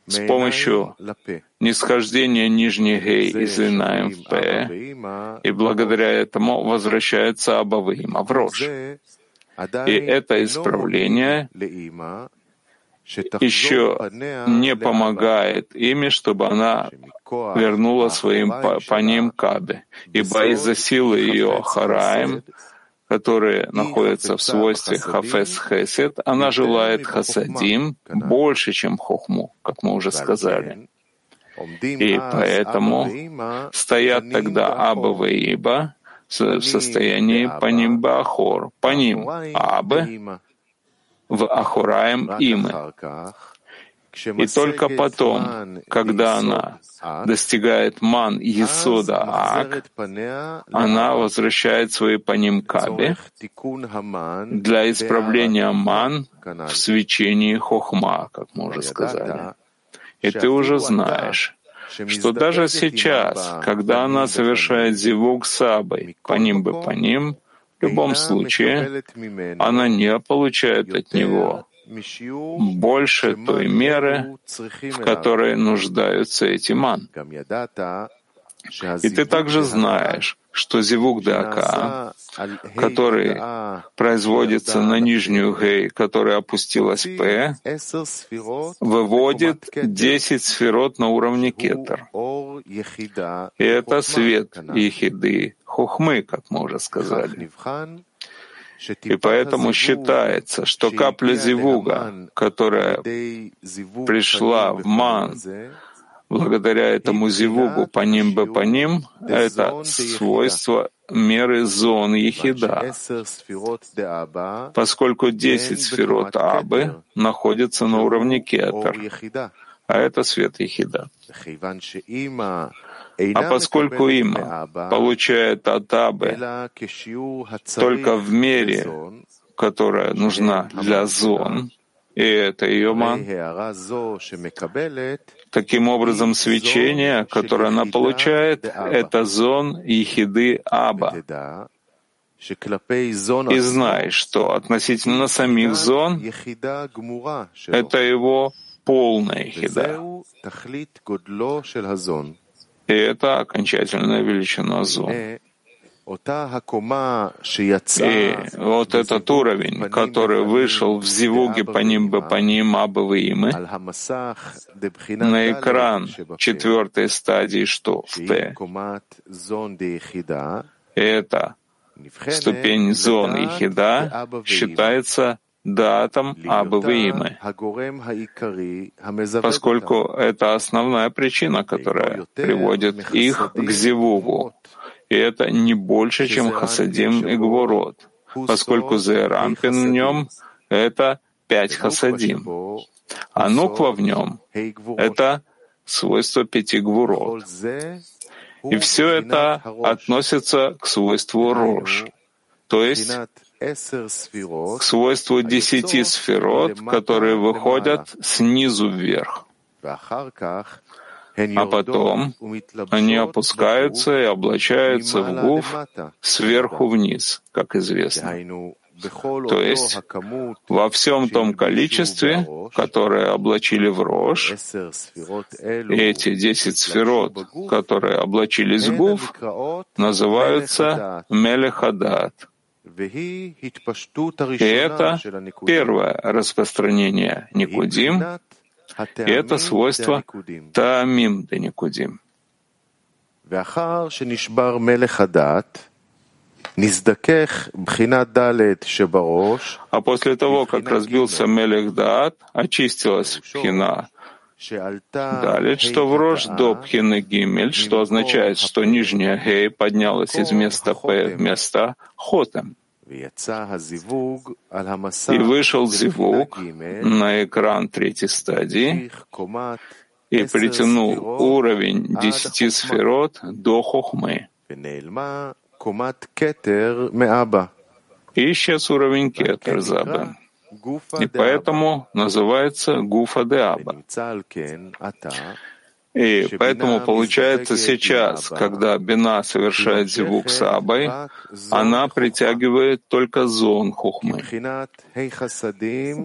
с 0.07 0.19
помощью 0.27 0.97
нисхождения 1.61 2.49
нижней 2.49 2.99
гей 2.99 3.31
из 3.31 3.59
Инаем 3.59 4.11
в 4.11 4.25
П, 4.25 4.69
и 5.43 5.51
благодаря 5.53 6.11
этому 6.11 6.65
возвращается 6.65 7.61
Абавима 7.61 8.23
в 8.25 8.31
рожь. 8.31 8.63
И 8.63 9.93
это 9.93 10.43
исправление 10.45 11.49
еще 13.41 14.11
не 14.47 14.77
помогает 14.77 15.75
ими, 15.75 16.09
чтобы 16.09 16.47
она 16.47 16.91
вернула 17.31 18.09
своим 18.09 18.53
по 18.89 19.01
ним 19.01 19.31
Кабе, 19.31 19.85
ибо 20.13 20.47
из-за 20.47 20.75
силы 20.75 21.21
ее 21.21 21.63
Хараем 21.63 22.43
которые 23.13 23.69
находятся 23.73 24.37
в 24.37 24.43
свойстве 24.43 24.99
хафес 24.99 25.61
хесед, 25.69 26.19
она 26.25 26.51
желает 26.51 27.07
хасадим 27.07 27.97
больше, 28.09 28.73
чем 28.73 28.97
хохму, 28.97 29.55
как 29.63 29.83
мы 29.83 29.93
уже 29.93 30.11
сказали. 30.11 30.89
И 31.83 32.19
поэтому 32.33 33.11
стоят 33.73 34.33
тогда 34.33 34.73
Аба 34.91 35.29
и 35.29 35.55
Иба 35.55 35.95
в 36.27 36.63
состоянии 36.63 37.51
Панимба 37.61 38.21
Ахор, 38.21 38.71
Паним 38.81 39.29
Абы 39.29 40.41
в 41.29 41.45
Ахураем 41.45 42.31
Имы. 42.39 42.95
И 44.15 44.47
только 44.47 44.89
потом, 44.91 45.81
когда 45.89 46.37
она 46.37 46.79
достигает 47.25 48.03
ман 48.03 48.39
Есода 48.41 49.23
Ак, 49.23 49.85
она 50.71 51.15
возвращает 51.15 51.93
свои 51.93 52.19
по 52.19 52.33
ним 52.33 52.63
каби 52.63 53.17
для 54.51 54.91
исправления 54.91 55.73
ман 55.73 56.27
в 56.45 56.77
свечении 56.77 57.57
хохма, 57.57 58.29
как 58.33 58.49
мы 58.55 58.69
уже 58.69 58.83
сказали. 58.83 59.55
И 60.21 60.31
ты 60.31 60.49
уже 60.49 60.79
знаешь, 60.79 61.57
что 62.07 62.33
даже 62.33 62.69
сейчас, 62.69 63.61
когда 63.65 64.05
она 64.05 64.27
совершает 64.27 64.99
зивук 64.99 65.47
сабой, 65.47 66.17
по 66.23 66.35
ним 66.35 66.63
бы 66.63 66.83
по 66.83 66.91
ним, 66.91 67.37
в 67.81 67.83
любом 67.83 68.15
случае, 68.15 69.03
она 69.59 69.89
не 69.89 70.19
получает 70.21 70.95
от 70.95 71.15
него 71.15 71.67
больше 72.59 73.37
той 73.47 73.69
меры, 73.69 74.37
в 74.47 74.99
которой 74.99 75.57
нуждаются 75.57 76.47
эти 76.47 76.73
ман. 76.73 77.09
И 79.03 79.11
ты 79.11 79.25
также 79.25 79.63
знаешь, 79.65 80.39
что 80.53 80.83
зивук 80.83 81.25
дака, 81.25 82.15
который 82.77 83.41
производится 83.97 84.81
на 84.81 85.01
нижнюю 85.01 85.57
гей, 85.59 85.89
которая 85.89 86.37
опустилась 86.39 87.03
п, 87.03 87.57
выводит 88.81 89.69
10 89.75 90.43
сферот 90.43 90.99
на 90.99 91.09
уровне 91.09 91.51
кетер. 91.51 92.09
И 93.59 93.65
это 93.65 94.03
свет 94.03 94.57
ехиды, 94.75 95.57
хухмы, 95.65 96.23
как 96.23 96.45
мы 96.51 96.63
уже 96.63 96.79
сказали. 96.79 97.51
И 99.03 99.17
поэтому 99.17 99.73
считается, 99.73 100.67
что 100.67 100.91
капля 100.91 101.35
зивуга, 101.35 102.29
которая 102.35 102.97
пришла 104.07 104.73
в 104.73 104.85
ман, 104.85 105.41
благодаря 106.29 106.89
этому 106.89 107.29
зивугу 107.29 107.87
по 107.87 108.01
ним 108.01 108.35
бы 108.35 108.47
по 108.47 108.61
ним, 108.61 109.05
это 109.29 109.85
свойство 109.85 110.91
меры 111.11 111.65
зон 111.67 112.15
Ехида, 112.15 112.95
поскольку 114.75 115.31
десять 115.31 115.83
сферот 115.83 116.35
Абы 116.37 117.03
находятся 117.15 117.87
на 117.87 118.03
уровне 118.03 118.41
Кетер, 118.41 118.97
а 119.87 119.99
это 119.99 120.23
свет 120.23 120.59
Ехида. 120.59 121.11
А 123.35 123.43
поскольку 123.49 124.09
Има 124.09 124.69
получает 124.91 125.69
от 125.69 125.93
Абы 125.93 126.37
только 127.75 128.17
в 128.17 128.33
мере, 128.33 128.87
которая 129.57 130.15
нужна 130.15 130.69
для 130.73 131.07
зон, 131.07 131.71
и 132.15 132.23
это 132.23 132.67
ее 132.67 132.93
ман, 132.95 133.25
таким 135.51 135.89
образом 135.89 136.35
свечение, 136.35 137.25
которое 137.25 137.69
она 137.69 137.87
получает, 137.87 138.65
это 138.65 139.25
зон 139.25 139.81
Ехиды 139.83 140.61
Аба. 140.65 141.69
И 143.51 143.59
знай, 143.61 144.11
что 144.11 144.53
относительно 144.53 145.29
самих 145.29 145.77
зон 145.77 146.21
это 147.69 147.99
его 147.99 148.53
полная 148.85 149.45
ехида. 149.45 150.01
И 152.93 152.95
это 152.95 153.41
окончательная 153.41 154.21
величина 154.21 154.85
зон. 154.85 155.11
И 155.13 155.39
вот 158.59 158.95
этот 158.95 159.31
уровень, 159.31 159.89
который 159.89 160.43
вышел 160.45 160.99
в 160.99 161.07
Зивуге 161.07 161.65
по 161.65 161.79
ним 161.79 162.11
бы 162.11 162.21
по 162.21 162.35
ним 162.35 162.77
Абавыимы, 162.77 163.51
на 165.09 165.53
экран 165.53 166.09
четвертой 166.39 167.09
стадии, 167.09 167.65
что 167.65 168.05
в 168.09 168.17
Т, 168.27 168.55
это 170.95 171.55
ступень 172.29 172.95
зон 172.95 173.37
Ихида 173.37 174.29
считается 174.45 175.39
датам 175.65 176.37
Абавыимы, 176.47 177.39
поскольку 179.43 180.13
это 180.13 180.55
основная 180.55 181.11
причина, 181.11 181.65
которая 181.65 182.27
приводит 182.35 183.15
их 183.15 183.53
к 183.55 183.71
Зивугу. 183.71 184.55
И 185.09 185.17
это 185.17 185.51
не 185.51 185.75
больше, 185.75 186.27
чем 186.27 186.51
Хасадим 186.51 187.27
и 187.27 187.37
Гворот, 187.37 188.09
поскольку 188.47 188.97
Зерампин 188.97 189.73
в 189.73 189.89
нем— 189.89 190.29
это 190.69 191.21
пять 191.47 191.75
Хасадим, 191.75 192.47
а 193.33 193.49
Нуква 193.49 193.93
в 193.93 194.01
нем— 194.01 194.41
это 194.53 195.43
свойство 195.85 196.45
пяти 196.45 196.81
Гворот. 196.81 197.45
И 198.65 198.77
все 198.79 199.09
это 199.09 199.61
относится 199.83 200.77
к 200.81 200.87
свойству 200.87 201.53
Рож, 201.53 202.07
то 202.69 202.85
есть 202.85 203.13
к 204.79 204.83
свойству 204.83 205.43
десяти 205.43 206.05
сферот, 206.05 206.81
которые 206.81 207.37
выходят 207.37 208.15
снизу 208.21 208.89
вверх. 208.89 209.47
А 211.57 211.67
потом 211.67 212.35
они 212.91 213.17
опускаются 213.17 214.21
и 214.21 214.25
облачаются 214.25 215.23
в 215.23 215.41
гуф 215.41 215.75
сверху 216.21 216.89
вниз, 216.89 217.43
как 217.53 217.75
известно. 217.77 218.39
То 219.49 219.61
есть 219.61 219.99
во 220.69 220.91
всем 220.91 221.29
том 221.29 221.55
количестве, 221.55 222.47
которое 222.75 223.33
облачили 223.33 223.89
в 223.89 224.01
рожь, 224.03 224.53
эти 224.53 226.35
десять 226.35 226.79
сферот, 226.79 227.47
которые 227.69 228.19
облачились 228.19 228.89
в 228.89 228.97
гуф, 228.97 229.33
называются 229.97 231.25
мелехадат. 231.31 232.49
И 232.85 234.65
это 234.65 235.21
первое 235.65 236.13
распространение 236.23 237.49
Никудим, 237.53 238.23
и 239.19 239.31
это 239.31 239.59
свойство 239.59 240.25
Таамим 240.73 241.45
де 241.45 241.59
Никудим. 241.59 242.21
А 249.91 250.01
после 250.01 250.37
того, 250.37 250.67
как 250.67 250.89
разбился 250.89 251.47
Мелех 251.47 251.93
Даат, 251.95 252.37
очистилась 252.55 253.39
Пхина 253.39 254.09
Далее, 255.13 255.79
что 255.79 256.09
в 256.09 256.17
рожь 256.17 256.47
до 256.47 256.75
Пхины 256.75 257.21
Гимель, 257.21 257.73
что 257.73 258.01
означает, 258.01 258.59
что 258.59 258.85
нижняя 258.85 259.37
Гей 259.37 259.71
поднялась 259.71 260.35
из 260.37 260.53
места 260.53 260.95
П 260.95 261.37
в 261.37 261.41
место 261.41 261.97
Хотем. 262.17 262.77
И 263.07 265.39
вышел 265.39 265.87
зивук 265.87 266.59
на 266.59 267.45
экран 267.45 267.89
третьей 267.89 268.29
стадии 268.29 269.11
и 270.31 270.45
притянул 270.45 271.43
уровень 271.43 272.07
десяти 272.23 272.71
сферот 272.71 273.39
до 273.43 273.83
хохмы. 273.83 274.49
И 278.35 278.53
исчез 278.53 278.91
уровень 278.91 279.31
кетер 279.31 279.81
забы. 279.81 280.35
И 281.21 281.27
поэтому 281.27 282.09
называется 282.15 283.01
гуфа 283.03 283.45
де 283.45 283.59
аба. 283.59 284.03
И 286.15 286.47
поэтому 286.59 287.01
получается 287.01 287.79
сейчас, 287.79 288.49
когда 288.49 288.99
Бина 288.99 289.43
совершает 289.43 290.11
зивук 290.11 290.51
с 290.51 290.61
Абой, 290.61 291.11
она 291.71 292.07
притягивает 292.09 293.01
только 293.09 293.47
зон 293.47 293.93
хухмы. 293.93 294.43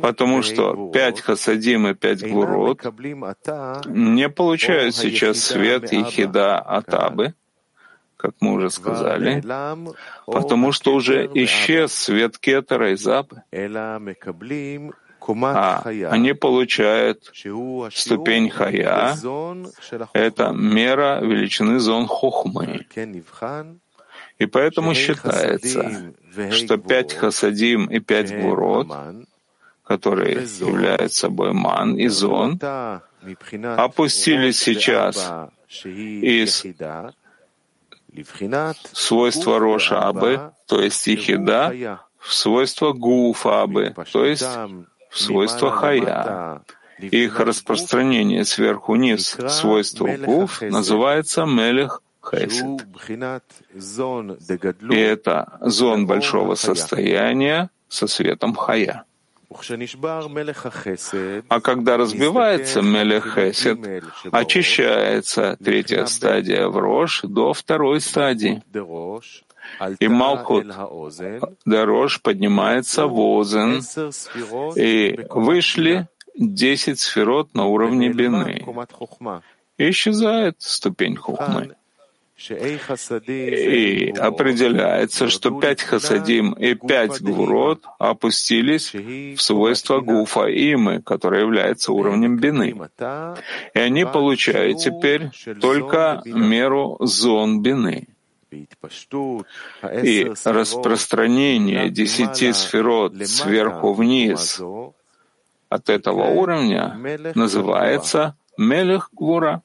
Потому 0.01 0.41
что 0.43 0.91
пять 0.91 1.21
хасадим 1.21 1.87
и 1.87 1.93
пять 1.93 2.29
гурот 2.29 2.83
не 3.85 4.29
получают 4.29 4.95
сейчас 4.95 5.39
свет 5.39 5.93
и 5.93 6.03
хида 6.03 6.59
от 6.59 6.93
Абы, 6.93 7.33
как 8.17 8.33
мы 8.41 8.53
уже 8.53 8.69
сказали, 8.69 9.41
потому 10.25 10.71
что 10.71 10.93
уже 10.93 11.29
исчез 11.33 11.93
свет 11.93 12.37
кетера 12.37 12.91
из 12.93 13.07
Абы 13.07 13.43
а 15.29 15.81
они 15.83 16.33
получают 16.33 17.31
ступень 17.93 18.49
хая, 18.49 19.15
это 20.13 20.51
мера 20.51 21.19
величины 21.21 21.79
зон 21.79 22.07
хохмы. 22.07 22.85
И 24.39 24.45
поэтому 24.45 24.93
считается, 24.93 26.13
что 26.51 26.77
пять 26.77 27.13
хасадим 27.13 27.85
и 27.85 27.99
пять 27.99 28.39
гурот, 28.39 28.87
которые 29.83 30.43
являются 30.59 31.19
собой 31.21 31.53
ман 31.53 31.95
и 31.95 32.07
зон, 32.07 32.59
опустились 33.77 34.59
сейчас 34.59 35.31
из 35.83 36.65
свойства 38.93 39.59
Роша 39.59 39.99
Абы, 39.99 40.51
то 40.67 40.81
есть 40.81 41.07
Ихида, 41.07 41.99
в 42.19 42.33
свойство 42.33 42.93
Гуфа 42.93 43.61
Абы, 43.63 43.95
то 44.11 44.25
есть 44.25 44.43
в 45.09 45.19
свойства 45.19 45.71
хая. 45.71 46.61
Их 46.99 47.39
распространение 47.39 48.43
сверху 48.43 48.93
вниз 48.93 49.37
свойство 49.49 50.07
гуф 50.17 50.61
называется 50.61 51.45
мелех 51.45 52.01
хесед. 52.25 52.85
И 54.91 54.95
это 54.95 55.57
зон 55.61 56.07
большого 56.07 56.55
состояния 56.55 57.69
со 57.87 58.07
светом 58.07 58.55
хая. 58.55 59.05
А 59.49 59.55
когда 61.61 61.97
разбивается 61.97 62.81
Мелех 62.81 63.35
Хесед, 63.35 63.79
очищается 64.31 65.57
третья 65.63 66.05
стадия 66.05 66.67
в 66.67 66.77
Рош 66.77 67.21
до 67.23 67.53
второй 67.53 68.01
стадии. 68.01 68.61
И 69.99 70.07
Малхут 70.07 70.67
Дорож 71.65 72.21
поднимается 72.21 73.07
в 73.07 73.19
Озен, 73.19 73.81
и 74.75 75.19
вышли 75.29 76.07
десять 76.35 76.99
сферот 76.99 77.53
на 77.53 77.65
уровне 77.65 78.09
Бины. 78.09 78.65
И 79.77 79.89
исчезает 79.89 80.55
ступень 80.59 81.15
Хухмы. 81.15 81.75
И 82.37 84.13
определяется, 84.15 85.27
что 85.27 85.59
пять 85.59 85.81
хасадим 85.81 86.53
и 86.53 86.75
пять 86.75 87.19
гурот 87.19 87.83
опустились 87.97 88.93
в 88.93 89.37
свойства 89.41 90.01
гуфа 90.01 90.45
имы, 90.47 91.01
которое 91.01 91.41
является 91.41 91.91
уровнем 91.91 92.37
бины. 92.37 92.75
И 93.73 93.79
они 93.79 94.05
получают 94.05 94.77
теперь 94.77 95.31
только 95.59 96.21
меру 96.25 96.97
зон 96.99 97.63
бины. 97.63 98.07
И 98.51 100.31
распространение 100.45 101.89
десяти 101.89 102.53
сферот 102.53 103.15
сверху 103.25 103.93
вниз 103.93 104.61
от 105.69 105.89
этого 105.89 106.25
уровня 106.25 106.97
называется 107.35 108.35
Мелех 108.57 109.09
Гвура. 109.13 109.61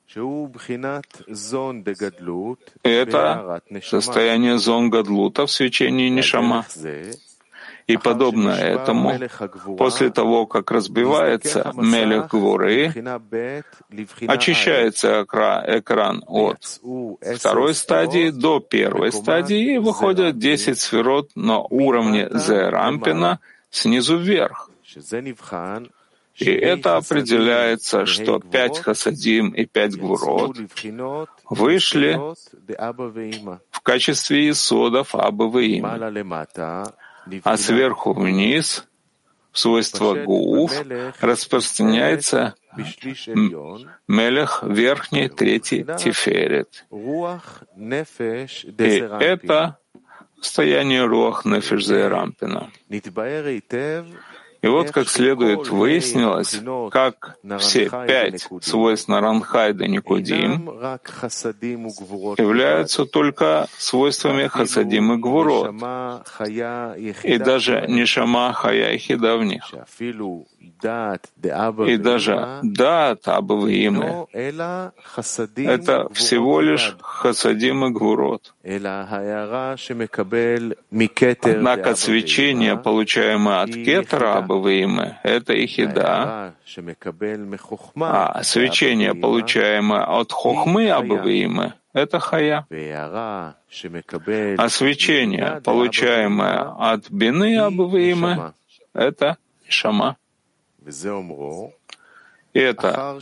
Это 2.82 3.62
состояние 3.82 4.58
зон 4.58 4.90
Гадлута 4.90 5.46
в 5.46 5.50
свечении 5.50 6.08
Нишама. 6.08 6.66
И 7.88 7.96
подобно 7.96 8.50
этому, 8.50 9.12
после 9.76 10.10
того, 10.10 10.46
как 10.46 10.70
разбивается 10.70 11.72
Мелех 11.74 12.28
Гвуры, 12.28 12.92
очищается 14.28 15.26
экран 15.66 16.22
от 16.26 16.80
второй 17.36 17.74
стадии 17.74 18.30
до 18.30 18.60
первой 18.60 19.12
стадии 19.12 19.74
и 19.74 19.78
выходят 19.78 20.38
10 20.38 20.78
сферот 20.78 21.30
на 21.34 21.58
уровне 21.58 22.28
Зерампина 22.30 23.40
снизу 23.70 24.16
вверх. 24.16 24.70
И 26.36 26.50
это 26.50 26.96
определяется, 26.96 28.06
что 28.06 28.40
пять 28.40 28.78
хасадим 28.78 29.50
и 29.50 29.66
пять 29.66 29.96
гвурот 29.96 30.56
вышли 31.50 32.18
в 33.70 33.80
качестве 33.82 34.50
исодов 34.50 35.14
Абавы 35.14 35.82
а 37.44 37.56
сверху 37.56 38.14
вниз 38.14 38.86
свойство 39.52 40.14
гууф 40.14 40.72
распространяется 41.20 42.54
Мелех 44.08 44.62
верхний, 44.62 45.28
третий 45.28 45.84
Тиферет. 45.98 46.86
И 48.64 49.04
это 49.20 49.78
состояние 50.40 51.04
Руах 51.04 51.44
Нефеш 51.44 51.88
Рампина. 51.88 52.70
И 54.62 54.68
вот 54.68 54.92
как 54.92 55.08
следует 55.08 55.68
выяснилось, 55.68 56.60
как 56.92 57.36
все 57.58 57.90
пять 57.90 58.46
свойств 58.62 59.08
Наранхайда 59.08 59.88
Никудим 59.88 60.68
являются 62.38 63.04
только 63.04 63.66
свойствами 63.76 64.46
Хасадим 64.46 65.14
и 65.14 65.16
Гвурот, 65.16 65.74
и 67.24 67.38
даже 67.38 67.86
Нишама 67.88 68.52
Хая 68.52 68.96
Хида 68.98 69.36
в 69.36 69.44
них. 69.44 69.64
И 70.62 71.96
даже 71.96 72.60
Дат 72.62 73.28
Абавиимы— 73.28 74.26
это 74.32 76.08
всего 76.12 76.60
лишь 76.60 76.96
Хасадим 77.00 77.84
и 77.86 77.90
Гвурот. 77.90 78.54
Однако 81.42 81.94
свечение, 81.96 82.76
получаемое 82.76 83.62
от 83.62 83.70
Кетра 83.70 84.36
Абавиимы, 84.38 85.18
это 85.22 85.52
Ихида, 85.52 86.54
а 88.00 88.42
свечение, 88.44 89.14
получаемое 89.14 90.04
от 90.04 90.32
Хохмы 90.32 90.90
Абавиимы, 90.90 91.74
это 91.92 92.18
хая. 92.20 92.66
А 94.58 94.68
свечение, 94.68 95.60
получаемое 95.64 96.60
от 96.78 97.10
бины 97.10 97.58
Абавиимы, 97.58 98.52
это 98.94 99.36
шама. 99.68 100.16
Это 102.54 103.18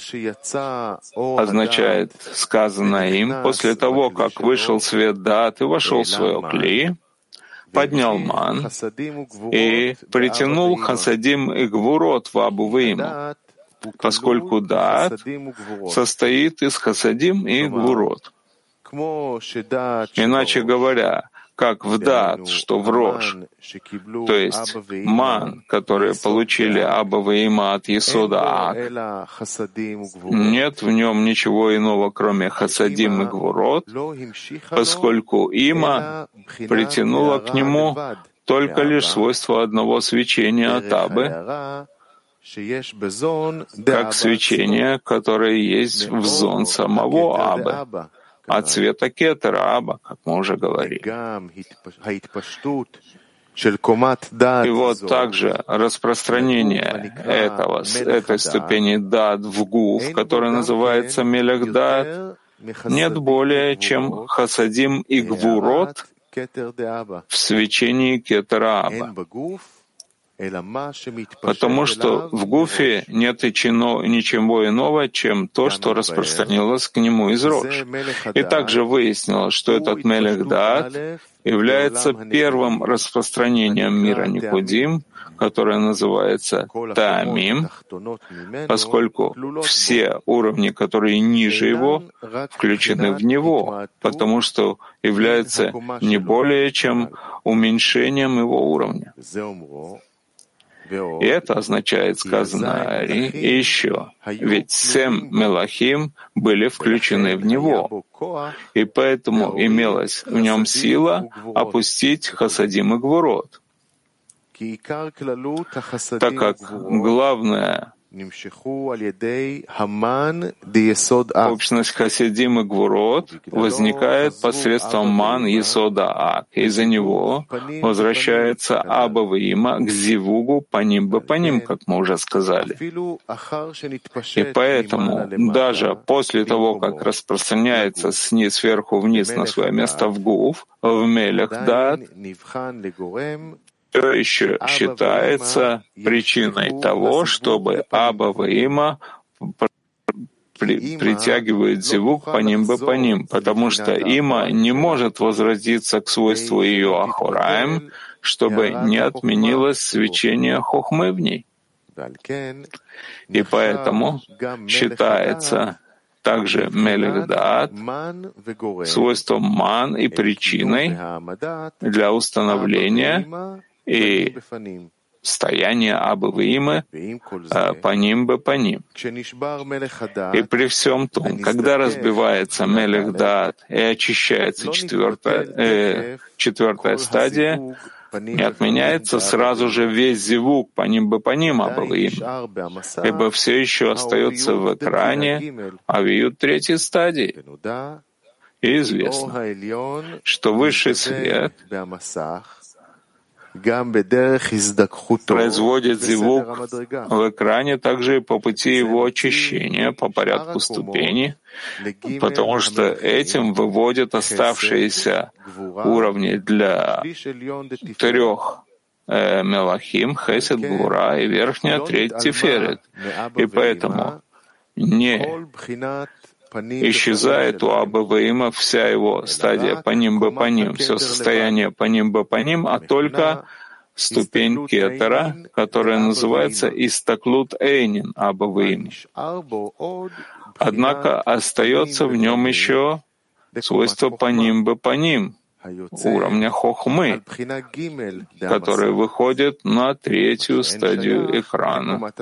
означает, 1.14 2.12
сказанное 2.32 3.10
им, 3.10 3.42
после 3.42 3.76
того, 3.76 4.10
как 4.10 4.40
вышел 4.40 4.80
свет 4.80 5.22
дат 5.22 5.60
и 5.60 5.64
вошел 5.64 6.02
в 6.02 6.08
свое 6.08 6.42
кли, 6.50 6.96
поднял 7.72 8.18
ман 8.18 8.68
и 9.52 9.96
притянул 10.10 10.76
хасадим 10.76 11.52
и 11.52 11.66
гвурот 11.66 12.34
в 12.34 12.38
Абувейму, 12.38 13.36
поскольку 13.98 14.60
дат 14.60 15.20
состоит 15.90 16.62
из 16.62 16.76
хасадим 16.76 17.46
и 17.46 17.68
гвурот. 17.68 18.32
Иначе 20.16 20.62
говоря, 20.62 21.29
как 21.60 21.84
в 21.84 21.98
дат, 21.98 22.48
что 22.48 22.80
в 22.80 22.88
рож, 22.88 23.36
то 24.26 24.34
есть 24.34 24.74
ман, 24.88 25.62
которые 25.68 26.14
получили 26.14 26.80
Абава 26.80 27.34
Има 27.34 27.74
от 27.74 27.86
Есода 27.88 28.70
Ак, 28.70 28.76
нет 30.24 30.80
в 30.80 30.90
нем 30.90 31.26
ничего 31.26 31.76
иного, 31.76 32.08
кроме 32.10 32.48
Хасадим 32.48 33.20
и 33.22 33.26
Гвурот, 33.26 33.84
поскольку 34.70 35.50
Има 35.50 36.28
притянула 36.56 37.40
к 37.40 37.52
нему 37.52 37.94
только 38.46 38.82
лишь 38.82 39.08
свойство 39.08 39.62
одного 39.62 40.00
свечения 40.00 40.74
от 40.74 40.90
Абы, 40.90 41.86
как 43.84 44.14
свечение, 44.14 44.98
которое 44.98 45.58
есть 45.58 46.08
в 46.08 46.24
зон 46.24 46.64
самого 46.64 47.52
Абы 47.52 48.08
от 48.50 48.68
цвета 48.68 49.10
кетера, 49.10 49.76
аба, 49.76 49.98
как 50.02 50.18
мы 50.24 50.36
уже 50.36 50.56
говорили. 50.56 51.02
И 54.66 54.70
вот 54.70 55.08
также 55.08 55.64
распространение 55.66 57.12
этого, 57.24 57.84
этой 57.96 58.38
ступени 58.38 58.96
дад 58.96 59.40
в 59.40 59.64
гуф, 59.64 60.12
которая 60.12 60.50
называется 60.50 61.24
мелех 61.24 61.72
дад, 61.72 62.38
нет 62.84 63.18
более, 63.18 63.76
чем 63.76 64.26
хасадим 64.26 65.02
и 65.02 65.20
гвурот 65.20 66.06
в 67.28 67.36
свечении 67.36 68.18
кетера 68.18 68.86
аба 68.86 69.26
потому 71.42 71.86
что 71.86 72.28
в 72.32 72.46
Гуфе 72.46 73.04
нет 73.08 73.42
ничего 73.42 74.66
иного, 74.66 75.08
чем 75.08 75.48
то, 75.48 75.70
что 75.70 75.94
распространилось 75.94 76.88
к 76.88 76.96
нему 76.96 77.30
из 77.30 77.44
Рож. 77.44 77.84
И 78.34 78.42
также 78.42 78.84
выяснилось, 78.84 79.54
что 79.54 79.72
этот 79.72 80.04
Мелех 80.04 80.46
Даат 80.46 81.20
является 81.44 82.12
первым 82.12 82.82
распространением 82.84 83.94
мира 83.94 84.26
Никудим, 84.26 85.02
которое 85.40 85.78
называется 85.78 86.68
Таамим, 86.94 87.70
поскольку 88.68 89.34
все 89.62 90.20
уровни, 90.26 90.68
которые 90.68 91.18
ниже 91.20 91.66
его, 91.66 92.02
включены 92.50 93.12
в 93.12 93.24
него, 93.24 93.86
потому 94.00 94.42
что 94.42 94.78
является 95.02 95.72
не 96.02 96.18
более 96.18 96.70
чем 96.72 97.10
уменьшением 97.42 98.38
его 98.38 98.70
уровня. 98.70 99.14
И 100.90 101.26
это 101.26 101.54
означает 101.54 102.18
сказано 102.18 102.98
Ари 102.98 103.28
и 103.28 103.56
еще, 103.56 104.10
ведь 104.26 104.70
Сем 104.70 105.28
Мелахим 105.30 106.12
были 106.34 106.68
включены 106.68 107.36
в 107.36 107.44
него, 107.44 108.04
и 108.74 108.84
поэтому 108.84 109.60
имелась 109.60 110.24
в 110.26 110.38
нем 110.38 110.66
сила 110.66 111.28
опустить 111.54 112.28
Хасадим 112.28 112.94
и 112.94 112.98
Гвурот. 112.98 113.60
Так 116.18 116.34
как 116.34 116.58
главное 116.58 117.94
Общность 121.32 121.90
Хасидим 121.92 122.60
и 122.60 122.64
Гвурот 122.64 123.32
возникает 123.46 124.40
посредством 124.40 125.08
ман 125.08 125.46
Есода 125.46 126.12
Ак. 126.12 126.46
Из-за 126.52 126.84
него 126.84 127.46
возвращается 127.82 128.80
Аба 128.80 129.20
Има 129.38 129.78
к 129.78 129.88
Зивугу 129.88 130.60
по 130.60 130.78
ним 130.78 131.08
бы 131.08 131.20
по 131.20 131.34
ним, 131.34 131.60
как 131.60 131.80
мы 131.86 131.98
уже 131.98 132.18
сказали. 132.18 132.76
И 134.36 134.44
поэтому 134.52 135.52
даже 135.52 135.94
после 135.94 136.44
того, 136.44 136.80
как 136.80 137.02
распространяется 137.02 138.12
снизу 138.12 138.50
сверху 138.50 139.00
вниз 139.00 139.34
на 139.34 139.46
свое 139.46 139.70
место 139.72 140.08
в 140.08 140.18
Гуф, 140.18 140.66
в 140.82 141.06
Мелях 141.06 141.50
Дат, 141.50 142.00
все 143.90 144.12
еще 144.12 144.58
считается 144.68 145.82
причиной 145.94 146.80
того, 146.80 147.24
чтобы 147.24 147.84
Аба 147.90 148.32
Ваима 148.32 148.98
при, 150.58 150.98
притягивает 150.98 151.84
зевук 151.84 152.24
по 152.24 152.38
ним 152.38 152.66
бы 152.66 152.78
по 152.78 152.92
ним, 152.92 153.26
потому 153.26 153.70
что 153.70 153.94
има 153.94 154.50
не 154.50 154.72
может 154.72 155.20
возвратиться 155.20 156.00
к 156.00 156.08
свойству 156.08 156.62
ее 156.62 157.00
ахураем, 157.00 157.90
чтобы 158.20 158.70
не 158.84 158.98
отменилось 158.98 159.80
свечение 159.80 160.60
хохмы 160.60 161.12
в 161.12 161.20
ней. 161.20 161.46
И 163.28 163.42
поэтому 163.42 164.20
считается 164.68 165.78
также 166.22 166.68
Мелехдат 166.70 167.72
свойством 168.86 169.42
ман 169.42 169.96
и 169.96 170.08
причиной 170.08 170.98
для 171.80 172.12
установления 172.12 173.62
и 173.90 174.36
стояние 175.22 175.96
Абы 175.96 176.32
а, 177.50 177.74
по 177.74 177.94
ним 177.94 178.26
бы 178.26 178.38
по 178.38 178.52
ним. 178.52 178.82
И 178.94 180.42
при 180.42 180.66
всем 180.68 181.08
том, 181.08 181.38
когда 181.38 181.76
разбивается 181.76 182.66
Мелехдат 182.66 183.56
и 183.68 183.80
очищается 183.80 184.72
четвертая, 184.72 185.46
э, 185.56 186.18
четвертая 186.36 186.96
стадия, 186.96 187.76
не 188.12 188.42
отменяется 188.42 189.20
сразу 189.20 189.68
же 189.68 189.86
весь 189.86 190.18
зивук 190.18 190.72
по 190.74 190.82
ним 190.82 191.08
бы 191.08 191.20
по 191.20 191.30
ним 191.30 191.62
абавим, 191.62 192.12
ибо 193.04 193.30
все 193.30 193.60
еще 193.60 193.92
остается 193.92 194.54
в 194.54 194.74
экране 194.74 195.72
авиют 195.86 196.38
третьей 196.38 196.78
стадии. 196.78 197.36
И 198.60 198.78
известно, 198.78 200.20
что 200.22 200.54
высший 200.54 200.94
свет 200.94 201.54
производит 205.26 206.02
зивук 206.02 206.46
в 207.08 207.30
экране 207.30 207.78
также 207.78 208.20
по 208.20 208.38
пути 208.38 208.76
его 208.76 209.04
очищения, 209.04 209.92
по 209.92 210.08
порядку 210.10 210.60
ступени, 210.60 211.36
потому 212.20 212.60
что 212.60 212.82
этим 212.92 213.52
выводят 213.54 214.14
оставшиеся 214.14 215.32
уровни 215.84 216.36
для 216.36 217.02
трех 217.98 218.62
э, 219.06 219.42
Мелахим, 219.42 220.16
Хесед, 220.16 220.60
Гура 220.60 221.18
и 221.18 221.26
верхняя 221.26 221.80
треть 221.80 222.16
Тиферет. 222.18 222.80
И 223.36 223.46
поэтому 223.46 224.22
не 224.76 225.18
исчезает 226.52 227.62
у 227.62 227.70
Абаваима 227.70 228.50
вся 228.50 228.88
его 228.88 229.26
стадия. 229.26 229.76
По 229.76 229.90
ним 229.90 230.18
бы 230.18 230.32
по 230.32 230.48
ним, 230.48 230.74
все 230.74 230.98
состояние 230.98 231.70
по 231.70 231.84
ним 231.84 232.12
бы 232.12 232.24
по 232.24 232.36
ним, 232.36 232.66
а 232.66 232.80
только 232.80 233.44
ступень 233.94 234.66
кетера, 234.66 235.36
которая 235.54 235.98
называется 235.98 236.68
Истаклут 236.68 237.54
Эйнин 237.60 238.12
Абаваим. 238.16 238.90
Однако 240.58 241.20
остается 241.20 242.06
в 242.06 242.16
нем 242.16 242.46
еще 242.46 243.02
свойство 243.60 244.10
по 244.10 244.26
ним 244.26 244.64
бы 244.64 244.76
по 244.76 244.94
ним, 244.94 245.36
уровня 246.04 246.50
хохмы, 246.50 247.22
который 248.40 248.92
выходит 248.92 249.64
на 249.64 249.94
третью 249.94 250.62
стадию 250.62 251.38
экрана 251.38 252.12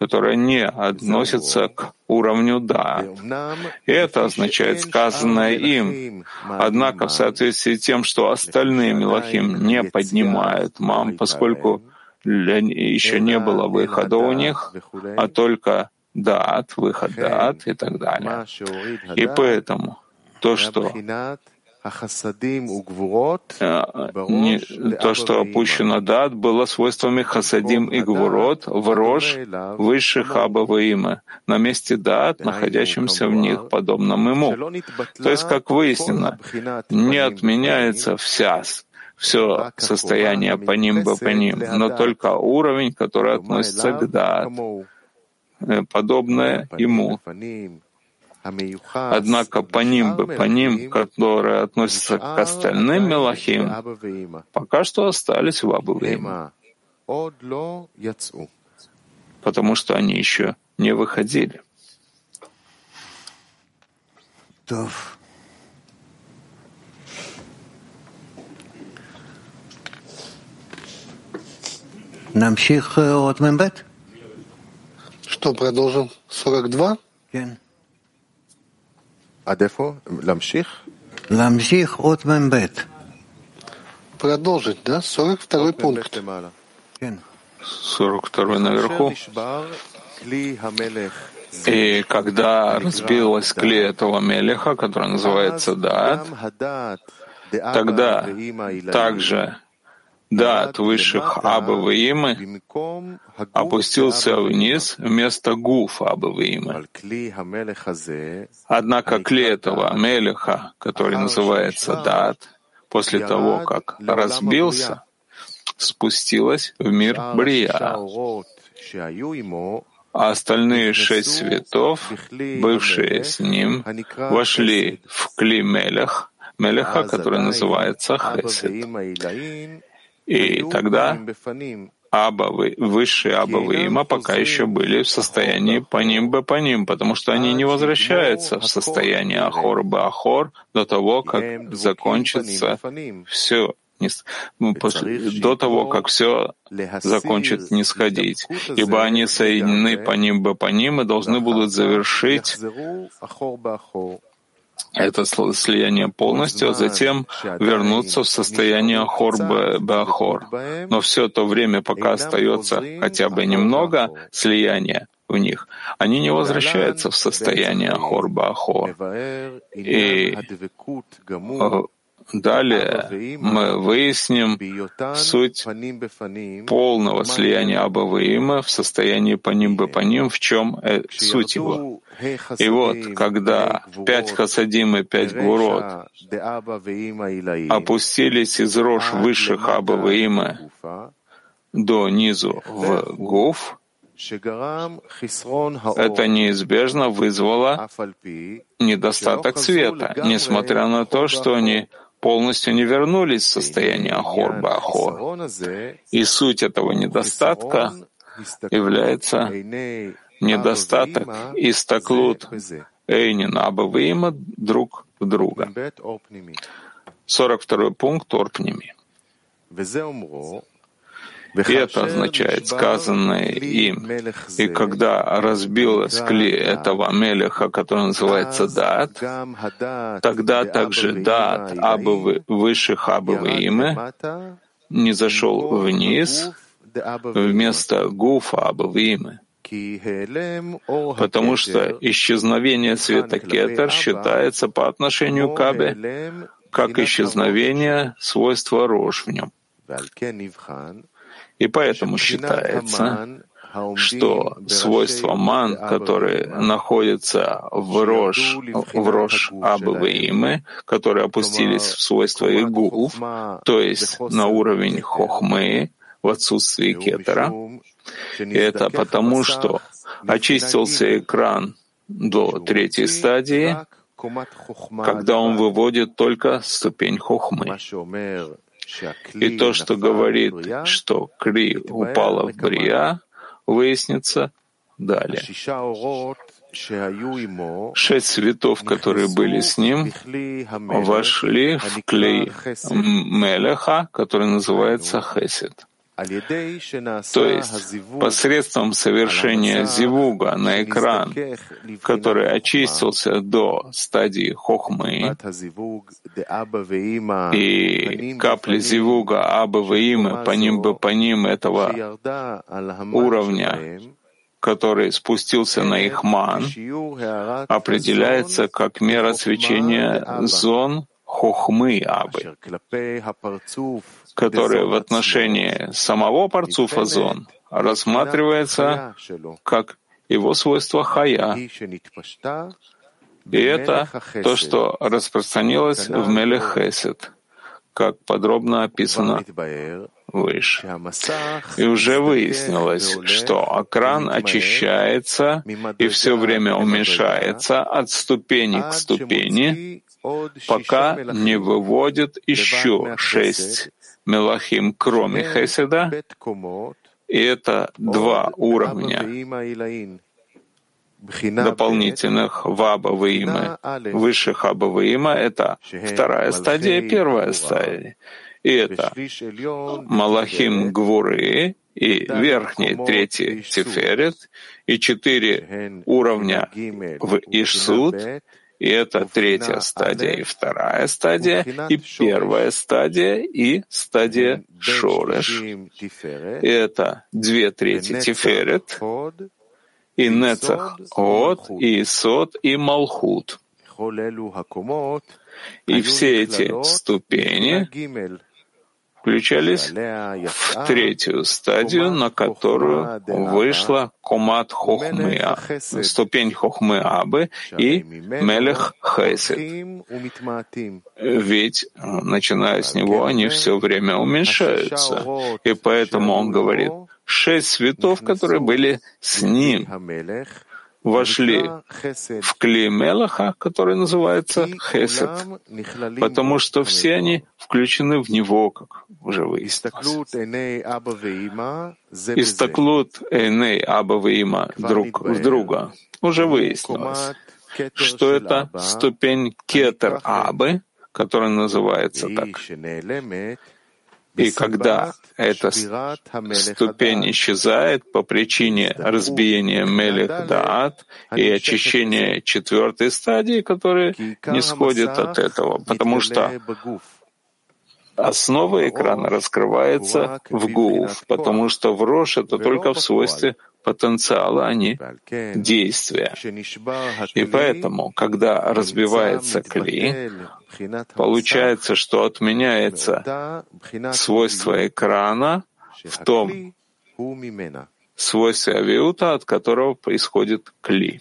которая 0.00 0.34
не 0.34 0.64
относится 0.64 1.68
к 1.68 1.92
уровню 2.08 2.58
«да». 2.58 3.04
И 3.84 3.92
это 3.92 4.24
означает 4.24 4.80
сказанное 4.80 5.52
им. 5.52 6.24
Однако 6.48 7.06
в 7.06 7.12
соответствии 7.12 7.74
с 7.74 7.80
тем, 7.80 8.02
что 8.04 8.30
остальные 8.30 8.94
Милахим 8.94 9.66
не 9.66 9.84
поднимают 9.84 10.80
мам, 10.80 11.18
поскольку 11.18 11.82
еще 12.24 13.20
не 13.20 13.38
было 13.38 13.68
выхода 13.68 14.16
у 14.16 14.32
них, 14.32 14.74
а 15.18 15.28
только 15.28 15.90
дат, 16.14 16.72
выход 16.78 17.14
дат 17.14 17.66
и 17.66 17.74
так 17.74 17.98
далее. 17.98 18.46
И 19.16 19.26
поэтому 19.26 19.98
то, 20.40 20.56
что 20.56 20.92
то, 25.00 25.14
что 25.14 25.40
опущено 25.40 26.00
дат, 26.00 26.34
было 26.34 26.66
свойствами 26.66 27.22
хасадим 27.22 27.86
и 27.86 28.00
гвурот 28.00 28.64
в 28.66 28.94
рож 28.94 29.38
высших 29.78 30.36
абаваима, 30.36 31.22
на 31.46 31.58
месте 31.58 31.96
дат, 31.96 32.40
находящимся 32.40 33.28
в 33.28 33.34
них, 33.34 33.68
подобном 33.68 34.28
ему. 34.28 34.72
То 35.16 35.30
есть, 35.30 35.48
как 35.48 35.70
выяснено, 35.70 36.38
не 36.90 37.18
отменяется 37.18 38.16
вся 38.16 38.62
все 39.16 39.70
состояние 39.76 40.56
по 40.56 40.72
ним 40.72 41.02
бы 41.02 41.14
по 41.14 41.28
ним, 41.28 41.58
но 41.58 41.90
только 41.90 42.34
уровень, 42.36 42.94
который 42.94 43.36
относится 43.36 43.92
к 43.92 44.10
дат, 44.10 44.48
э, 45.60 45.82
подобное 45.92 46.68
ему. 46.78 47.20
Однако 48.42 49.62
по 49.62 49.80
ним 49.80 50.16
бы, 50.16 50.26
по 50.26 50.44
ним, 50.44 50.90
которые 50.90 51.60
относятся 51.60 52.18
к 52.18 52.38
остальным 52.38 53.08
Мелахим, 53.08 53.70
пока 54.52 54.84
что 54.84 55.06
остались 55.06 55.62
в 55.62 55.70
Абувим, 55.72 56.50
потому 59.42 59.74
что 59.74 59.94
они 59.94 60.14
еще 60.14 60.56
не 60.78 60.92
выходили. 60.92 61.60
Что, 75.26 75.52
продолжим? 75.52 76.10
42? 76.28 76.96
כן. 77.32 77.58
Ламсих 81.28 82.00
от 82.00 82.24
мембет. 82.24 82.86
Продолжить, 84.18 84.78
да? 84.84 85.00
42 85.00 85.72
пункт. 85.72 86.20
42 87.62 88.58
наверху. 88.58 89.14
И 91.66 92.04
когда 92.08 92.78
разбилась 92.78 93.52
клей 93.52 93.86
этого 93.86 94.20
мелеха, 94.20 94.76
который 94.76 95.08
называется 95.08 95.74
дат, 95.74 96.26
тогда 97.50 98.26
также 98.92 99.56
Дат 100.30 100.78
высших 100.78 101.38
Абаваимы 101.42 102.60
опустился 103.52 104.36
вниз 104.36 104.94
вместо 104.98 105.56
Гуф 105.56 106.02
Абаваимы. 106.02 106.86
Однако 108.66 109.18
кли 109.18 109.42
этого 109.42 109.96
Мелеха, 109.96 110.72
который 110.78 111.18
называется 111.18 111.96
Дат, 111.96 112.38
после 112.88 113.26
того, 113.26 113.64
как 113.64 113.96
разбился, 113.98 115.02
спустилась 115.76 116.74
в 116.78 116.90
мир 116.92 117.20
Брия, 117.34 117.96
а 120.12 120.30
остальные 120.30 120.92
шесть 120.92 121.36
светов, 121.36 122.12
бывшие 122.30 123.24
с 123.24 123.40
ним, 123.40 123.84
вошли 124.16 125.00
в 125.06 125.34
Кли 125.36 125.62
Мелех, 125.62 126.32
Мелеха, 126.58 127.04
который 127.04 127.40
называется 127.40 128.18
Хесед. 128.18 129.82
И 130.30 130.62
тогда 130.70 131.18
абавы, 132.12 132.74
высшие 132.78 133.34
абавы 133.34 133.84
има 133.86 134.04
пока 134.04 134.34
еще 134.34 134.66
были 134.66 135.02
в 135.02 135.08
состоянии 135.08 135.80
по 135.80 135.98
ним 135.98 136.30
бы 136.30 136.44
по 136.44 136.60
ним, 136.60 136.86
потому 136.86 137.16
что 137.16 137.32
они 137.32 137.52
не 137.52 137.64
возвращаются 137.64 138.60
в 138.60 138.64
состояние 138.64 139.40
ахор 139.40 139.82
бы 139.82 140.00
ахор 140.00 140.52
до 140.72 140.84
того, 140.84 141.24
как 141.24 141.74
закончится 141.74 142.78
все 143.26 143.74
ну, 144.60 144.74
до 145.42 145.56
того, 145.56 145.86
как 145.86 146.06
все 146.06 146.54
закончит 147.02 147.72
не 147.72 147.82
сходить, 147.82 148.46
ибо 148.76 149.02
они 149.02 149.26
соединены 149.26 149.98
по 149.98 150.12
ним 150.12 150.42
бы 150.42 150.54
по 150.54 150.66
ним 150.66 151.00
и 151.00 151.04
должны 151.04 151.40
будут 151.40 151.72
завершить 151.72 152.56
это 154.94 155.24
слияние 155.24 156.08
полностью, 156.08 156.70
а 156.70 156.74
затем 156.74 157.26
вернуться 157.44 158.22
в 158.22 158.28
состояние 158.28 159.04
хор-бахор. 159.06 160.46
Но 160.88 161.00
все 161.00 161.28
то 161.28 161.46
время, 161.46 161.82
пока 161.82 162.12
остается 162.12 162.82
хотя 163.00 163.28
бы 163.28 163.46
немного 163.46 164.10
слияния 164.30 165.08
в 165.28 165.36
них, 165.36 165.68
они 165.98 166.20
не 166.20 166.32
возвращаются 166.32 167.10
в 167.10 167.16
состояние 167.16 167.94
хор-бахор. 167.94 168.96
И 169.74 170.36
Далее 172.32 173.38
мы 173.38 173.78
выясним 173.80 174.58
суть 175.14 175.64
полного 176.66 177.24
слияния 177.24 177.82
Абаваима 177.82 178.62
в 178.62 178.70
состоянии 178.70 179.34
по 179.34 179.50
ним 179.50 179.76
бы 179.76 179.88
по 179.88 180.00
ним, 180.00 180.28
в 180.28 180.38
чем 180.38 180.78
э, 180.82 181.02
суть 181.10 181.56
его. 181.56 182.00
И 182.58 182.68
вот, 182.68 182.96
когда 183.16 183.84
пять 184.06 184.32
хасадим 184.32 184.96
и 184.96 185.02
пять 185.02 185.34
гурот 185.34 186.08
опустились 187.68 188.60
из 188.60 188.76
рож 188.76 189.12
высших 189.12 189.68
Абаваима 189.68 190.58
до 191.72 192.08
низу 192.08 192.62
в 192.66 193.16
Гуф, 193.16 193.78
это 195.96 196.26
неизбежно 196.26 197.08
вызвало 197.08 197.88
недостаток 198.78 199.56
света, 199.56 200.14
несмотря 200.24 200.86
на 200.88 201.06
то, 201.06 201.26
что 201.26 201.54
они 201.54 201.88
полностью 202.20 202.74
не 202.74 202.84
вернулись 202.84 203.44
в 203.44 203.48
состояние 203.48 204.12
Ахор-Бахор. 204.12 205.48
И 206.10 206.24
суть 206.24 206.62
этого 206.62 206.92
недостатка 206.92 207.92
является 208.70 209.48
недостаток 210.40 211.28
истаклут 211.56 212.48
Эйнин 213.06 213.56
Абавима 213.58 214.32
друг 214.32 215.06
в 215.18 215.26
друга. 215.26 215.92
42 217.26 217.90
пункт 217.90 218.32
Орпними. 218.34 218.94
И 221.54 221.72
это 221.72 222.04
означает 222.04 222.66
сказанное 222.68 223.48
им. 223.48 224.08
И 224.58 224.68
когда 224.68 225.22
разбилась 225.40 226.20
кли 226.20 226.50
этого 226.50 227.12
Мелеха, 227.12 227.68
который 227.68 228.06
называется 228.06 228.68
Дат, 228.68 229.12
тогда 230.22 230.64
также 230.64 231.12
Дат 231.12 231.78
Абы 231.78 232.42
высших 232.46 233.08
Абы 233.08 233.50
имя 233.60 234.12
не 234.88 235.12
зашел 235.12 235.78
вниз 235.78 236.50
вместо 236.94 238.08
Гуфа 238.08 238.68
Абы 238.68 239.02
имя. 239.02 239.40
Потому 241.16 241.56
что 241.56 241.96
исчезновение 242.00 242.96
света 242.96 243.38
Кетер 243.38 243.90
считается 243.90 244.68
по 244.68 244.88
отношению 244.88 245.54
к 245.54 245.60
Абе 245.60 246.48
как 246.70 246.98
исчезновение 246.98 248.14
свойства 248.18 248.86
рожь 248.86 249.26
в 249.26 249.30
нем. 249.30 249.52
И 251.60 251.68
поэтому 251.68 252.16
считается, 252.16 253.44
что 253.94 254.56
свойства 254.66 255.34
ман, 255.34 255.76
которые 255.76 256.46
находятся 256.46 257.68
в 257.70 258.02
рожь, 258.04 258.56
в 258.94 259.08
рожь 259.08 259.52
Абы 259.60 260.62
которые 260.86 261.26
опустились 261.26 261.82
в 261.82 262.00
свойства 262.00 262.46
Игулов, 262.46 263.14
то 263.64 263.80
есть 263.80 264.18
на 264.18 264.46
уровень 264.46 265.02
Хохмы 265.02 265.90
в 266.22 266.28
отсутствии 266.28 266.94
кетера, 266.94 267.52
и 268.38 268.58
это 268.58 268.88
потому, 268.88 269.44
что 269.44 269.82
очистился 270.26 271.18
экран 271.18 271.76
до 272.08 272.58
третьей 272.58 273.06
стадии, 273.06 273.76
когда 275.04 275.38
он 275.38 275.56
выводит 275.56 276.16
только 276.16 276.60
ступень 276.64 277.18
хохмы. 277.18 277.78
И 279.34 279.58
то, 279.58 279.72
что 279.72 279.96
говорит, 279.96 280.54
что 280.84 281.30
Кри 281.38 281.76
упала 281.76 282.50
в 282.50 282.56
Брия, 282.56 283.20
выяснится 283.66 284.52
далее. 284.98 285.42
Шесть 287.94 288.26
цветов, 288.28 288.84
которые 288.84 289.28
были 289.28 289.60
с 289.60 289.76
ним, 289.78 290.12
вошли 290.78 291.78
в 291.78 292.02
клей 292.04 292.52
Мелеха, 292.90 294.08
который 294.12 294.46
называется 294.46 295.20
Хесед. 295.20 295.86
То 297.32 297.46
есть 297.46 297.94
посредством 298.20 298.92
совершения 298.92 299.84
зивуга 299.84 300.56
на 300.56 300.82
экран, 300.82 301.34
который 302.02 302.50
очистился 302.50 303.40
до 303.40 303.90
стадии 303.92 304.52
хохмы, 304.52 305.36
и 307.54 308.36
капли 308.38 308.78
зивуга 308.78 309.62
Аба 309.62 309.78
Ваимы 309.78 310.44
по 310.44 310.50
ним 310.50 310.82
бы 310.82 310.94
по 310.94 311.08
ним 311.08 311.46
этого 311.46 312.18
уровня, 313.12 314.00
который 314.60 315.12
спустился 315.12 315.82
на 315.84 316.00
их 316.00 316.22
ман, 316.22 316.64
определяется 317.68 318.68
как 318.68 319.00
мера 319.00 319.32
свечения 319.32 320.24
зон 320.42 321.06
хохмы 321.30 322.00
Абы 322.00 322.56
которое 324.34 324.84
в 324.84 324.94
отношении 324.94 325.92
самого 325.92 326.48
парцуфа 326.48 327.04
зон 327.04 327.46
рассматривается 327.70 329.14
как 329.62 329.98
его 330.28 330.54
свойство 330.54 331.04
хая. 331.04 331.56
И 333.50 333.60
это 333.62 334.08
то, 334.42 334.56
что 334.56 334.96
распространилось 335.00 336.08
в 336.08 336.28
Мелех 336.28 336.74
Хесед, 336.74 337.32
как 337.94 338.18
подробно 338.24 338.84
описано 338.84 339.42
выше. 340.32 340.86
И 341.76 341.84
уже 341.84 342.20
выяснилось, 342.20 343.18
что 343.24 343.82
экран 343.82 344.28
очищается 344.30 345.64
и 345.98 346.08
все 346.08 346.36
время 346.36 346.74
уменьшается 346.74 347.82
от 347.82 348.10
ступени 348.10 348.80
к 348.80 348.92
ступени, 348.92 350.02
пока 350.66 351.18
не 351.32 351.56
выводит 351.56 352.38
еще 352.46 353.14
шесть 353.16 353.90
Мелахим, 354.26 354.92
кроме 354.92 355.44
Хеседа, 355.44 356.22
и 357.28 357.38
это 357.38 357.90
два 357.96 358.52
уровня 358.56 359.24
дополнительных 361.42 362.64
в 362.64 362.82
Абаваима, 362.82 363.78
высших 364.12 364.64
Абаваима, 364.64 365.32
это 365.34 365.78
вторая 365.82 366.52
стадия 366.52 367.08
первая 367.08 367.52
стадия. 367.52 368.16
И 368.62 368.74
это 368.74 369.12
Малахим 370.04 370.92
Гвуры 370.92 371.76
и 371.94 372.26
верхний 372.26 372.94
третий 373.06 373.62
Тиферет, 373.62 374.50
и 374.86 374.98
четыре 374.98 376.02
уровня 376.04 376.68
в 377.20 377.40
Ишсуд, 377.46 378.16
и 378.80 378.88
это 378.88 379.26
третья 379.26 379.80
стадия 379.80 380.32
и 380.32 380.42
вторая 380.42 381.06
стадия, 381.06 381.62
и 381.88 381.98
первая 381.98 382.70
стадия 382.70 383.36
и 383.36 383.82
стадия 383.90 384.64
Шореш. 384.80 385.62
Это 386.62 387.24
две 387.30 387.70
трети 387.70 388.18
Тиферет, 388.20 388.98
и 390.16 390.28
Нецах 390.28 390.98
От, 391.14 391.70
и 391.78 392.00
Исот, 392.00 392.56
и 392.62 392.76
Малхут. 392.76 393.60
И 395.86 396.00
все 396.00 396.42
эти 396.42 396.82
ступени 396.82 397.86
включались 399.20 399.90
в 399.90 400.86
третью 400.86 401.44
стадию, 401.44 402.10
на 402.10 402.30
которую 402.30 403.22
вышла 403.26 404.12
Комат 404.22 404.72
Хохмы, 404.72 405.40
ступень 405.78 406.52
Хохмы 406.52 407.00
Абы 407.00 407.50
и 407.76 408.02
Мелех 408.02 408.94
Хесед. 409.02 409.58
Ведь, 411.16 411.86
начиная 411.96 412.82
с 412.82 412.94
него, 412.94 413.24
они 413.24 413.48
все 413.48 413.78
время 413.78 414.16
уменьшаются. 414.16 415.24
И 415.64 415.74
поэтому 415.74 416.34
он 416.34 416.50
говорит, 416.50 416.92
шесть 417.24 417.68
светов, 417.68 418.22
которые 418.22 418.60
были 418.60 419.00
с 419.20 419.42
ним, 419.42 419.86
вошли 421.02 421.68
в 422.40 422.54
клей 422.58 422.88
Мелаха, 422.88 423.54
который 423.58 423.96
называется 423.96 424.66
Хесед, 424.66 425.30
потому 426.20 426.58
что 426.58 426.84
все 426.84 427.14
они 427.14 427.44
включены 427.56 428.20
в 428.22 428.28
него, 428.28 428.70
как 428.70 429.04
уже 429.20 429.44
выяснилось. 429.44 429.94
Истаклут 432.36 433.22
Эйней 433.30 433.80
Аба 433.80 434.14
Ваима 434.14 434.70
друг 434.76 435.20
в 435.20 435.40
друга. 435.40 435.92
Уже 436.20 436.46
выяснилось, 436.46 437.32
что 437.94 438.32
это? 438.32 438.70
Ступень 438.78 439.56
Кетер 439.66 440.20
Абы, 440.24 440.82
которая 441.12 441.50
называется 441.50 442.28
так. 442.34 442.48
И 444.36 444.50
когда 444.52 445.12
эта 445.36 445.70
ступень 445.70 447.30
исчезает 447.30 448.10
по 448.12 448.22
причине 448.22 448.94
разбиения 448.96 449.84
Мелех 449.84 450.46
Даат 450.46 451.04
и 451.34 451.50
очищения 451.50 452.40
четвертой 452.40 453.10
стадии, 453.10 453.60
которая 453.60 454.14
не 454.46 454.62
сходит 454.62 455.10
от 455.10 455.38
этого, 455.38 455.78
потому 455.78 456.20
что 456.20 456.52
основа 458.16 458.88
экрана 458.88 459.28
раскрывается 459.28 460.40
в 460.48 460.68
Гуф, 460.68 461.24
потому 461.26 461.68
что 461.68 461.94
в 461.94 462.02
Рош 462.02 462.36
это 462.36 462.58
только 462.58 462.92
в 462.92 463.00
свойстве 463.00 463.56
потенциала, 463.82 464.66
а 464.66 464.74
не 464.74 464.98
действия. 465.54 466.34
И 467.34 467.44
поэтому, 467.44 468.12
когда 468.12 468.60
разбивается 468.74 469.62
кли, 469.62 470.30
получается, 471.14 471.94
что 471.94 472.24
отменяется 472.24 473.64
свойство 474.12 474.86
экрана 474.86 475.64
в 476.04 476.24
том 476.24 476.74
свойстве 478.16 478.74
авиута, 478.74 479.34
от 479.34 479.44
которого 479.44 479.94
происходит 479.94 480.72
кли. 480.80 481.20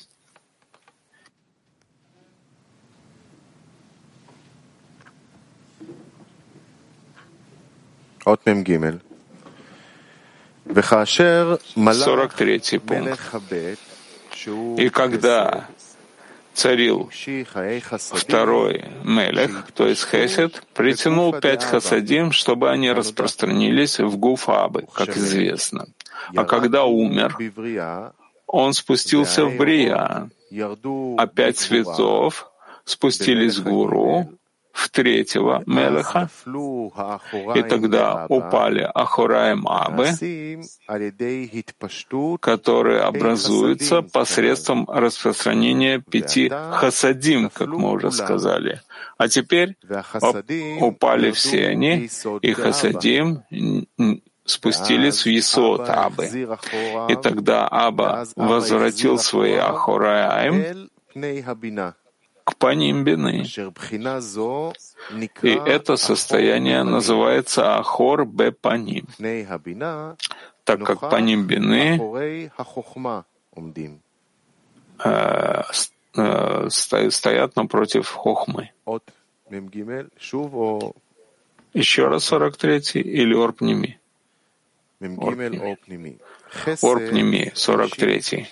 От 8.25 8.45
Мем 8.45 8.63
43 11.93 12.79
пункт. 12.79 13.19
И 14.77 14.89
когда 14.89 15.67
царил 16.53 17.09
второй 17.91 18.85
Мелех, 19.03 19.67
то 19.73 19.88
есть 19.88 20.07
Хесед, 20.09 20.63
притянул 20.73 21.33
пять 21.33 21.63
хасадим, 21.63 22.31
чтобы 22.31 22.69
они 22.69 22.91
распространились 22.91 24.00
в 24.00 24.17
Гуфабы, 24.17 24.87
как 24.93 25.15
известно. 25.15 25.87
А 26.35 26.43
когда 26.45 26.85
умер, 26.85 27.37
он 28.47 28.73
спустился 28.73 29.45
в 29.45 29.58
Брия, 29.58 30.29
а 31.17 31.27
пять 31.27 31.58
цветов 31.58 32.52
спустились 32.83 33.58
в 33.58 33.63
Гуру, 33.63 34.38
в 34.80 34.90
третьего 34.90 35.62
Мелеха, 35.65 36.30
и 37.56 37.62
тогда 37.63 38.25
упали 38.30 38.90
Ахураем 38.94 39.67
Абы, 39.67 40.08
которые 42.40 43.02
образуются 43.02 44.02
посредством 44.02 44.90
распространения 44.90 46.00
пяти 46.00 46.50
хасадим, 46.50 47.50
как 47.50 47.67
мы 47.67 47.92
уже 47.92 48.12
сказали. 48.12 48.82
А 49.17 49.27
теперь 49.27 49.75
упали 50.80 51.32
все 51.32 51.67
они, 51.67 52.10
и 52.42 52.54
хасадим 52.54 53.44
спустились 54.46 55.25
в 55.25 55.30
Есот 55.30 55.90
Абы. 55.90 56.25
И 57.10 57.15
тогда 57.15 57.67
Аба 57.67 58.25
возвратил 58.36 59.17
свои 59.19 59.56
Ахураем 59.56 60.90
к 62.50 62.56
паним 62.56 63.04
бины. 63.04 63.45
И 65.43 65.50
это 65.50 65.97
состояние 65.97 66.83
называется 66.83 67.77
Ахор 67.77 68.25
Бе 68.25 68.52
Паним, 68.52 69.08
так 70.63 70.83
как 70.83 71.00
паним 71.10 71.45
бины 71.45 72.00
э, 75.04 75.62
э, 76.15 76.69
стоят 76.69 77.56
напротив 77.56 78.10
хохмы. 78.10 78.71
Еще 81.73 82.08
раз 82.08 82.23
43 82.25 83.02
или 83.02 83.35
Орпними? 83.35 84.00
Орпними. 86.81 87.52
Орпними, 87.52 87.52
43. 87.56 88.47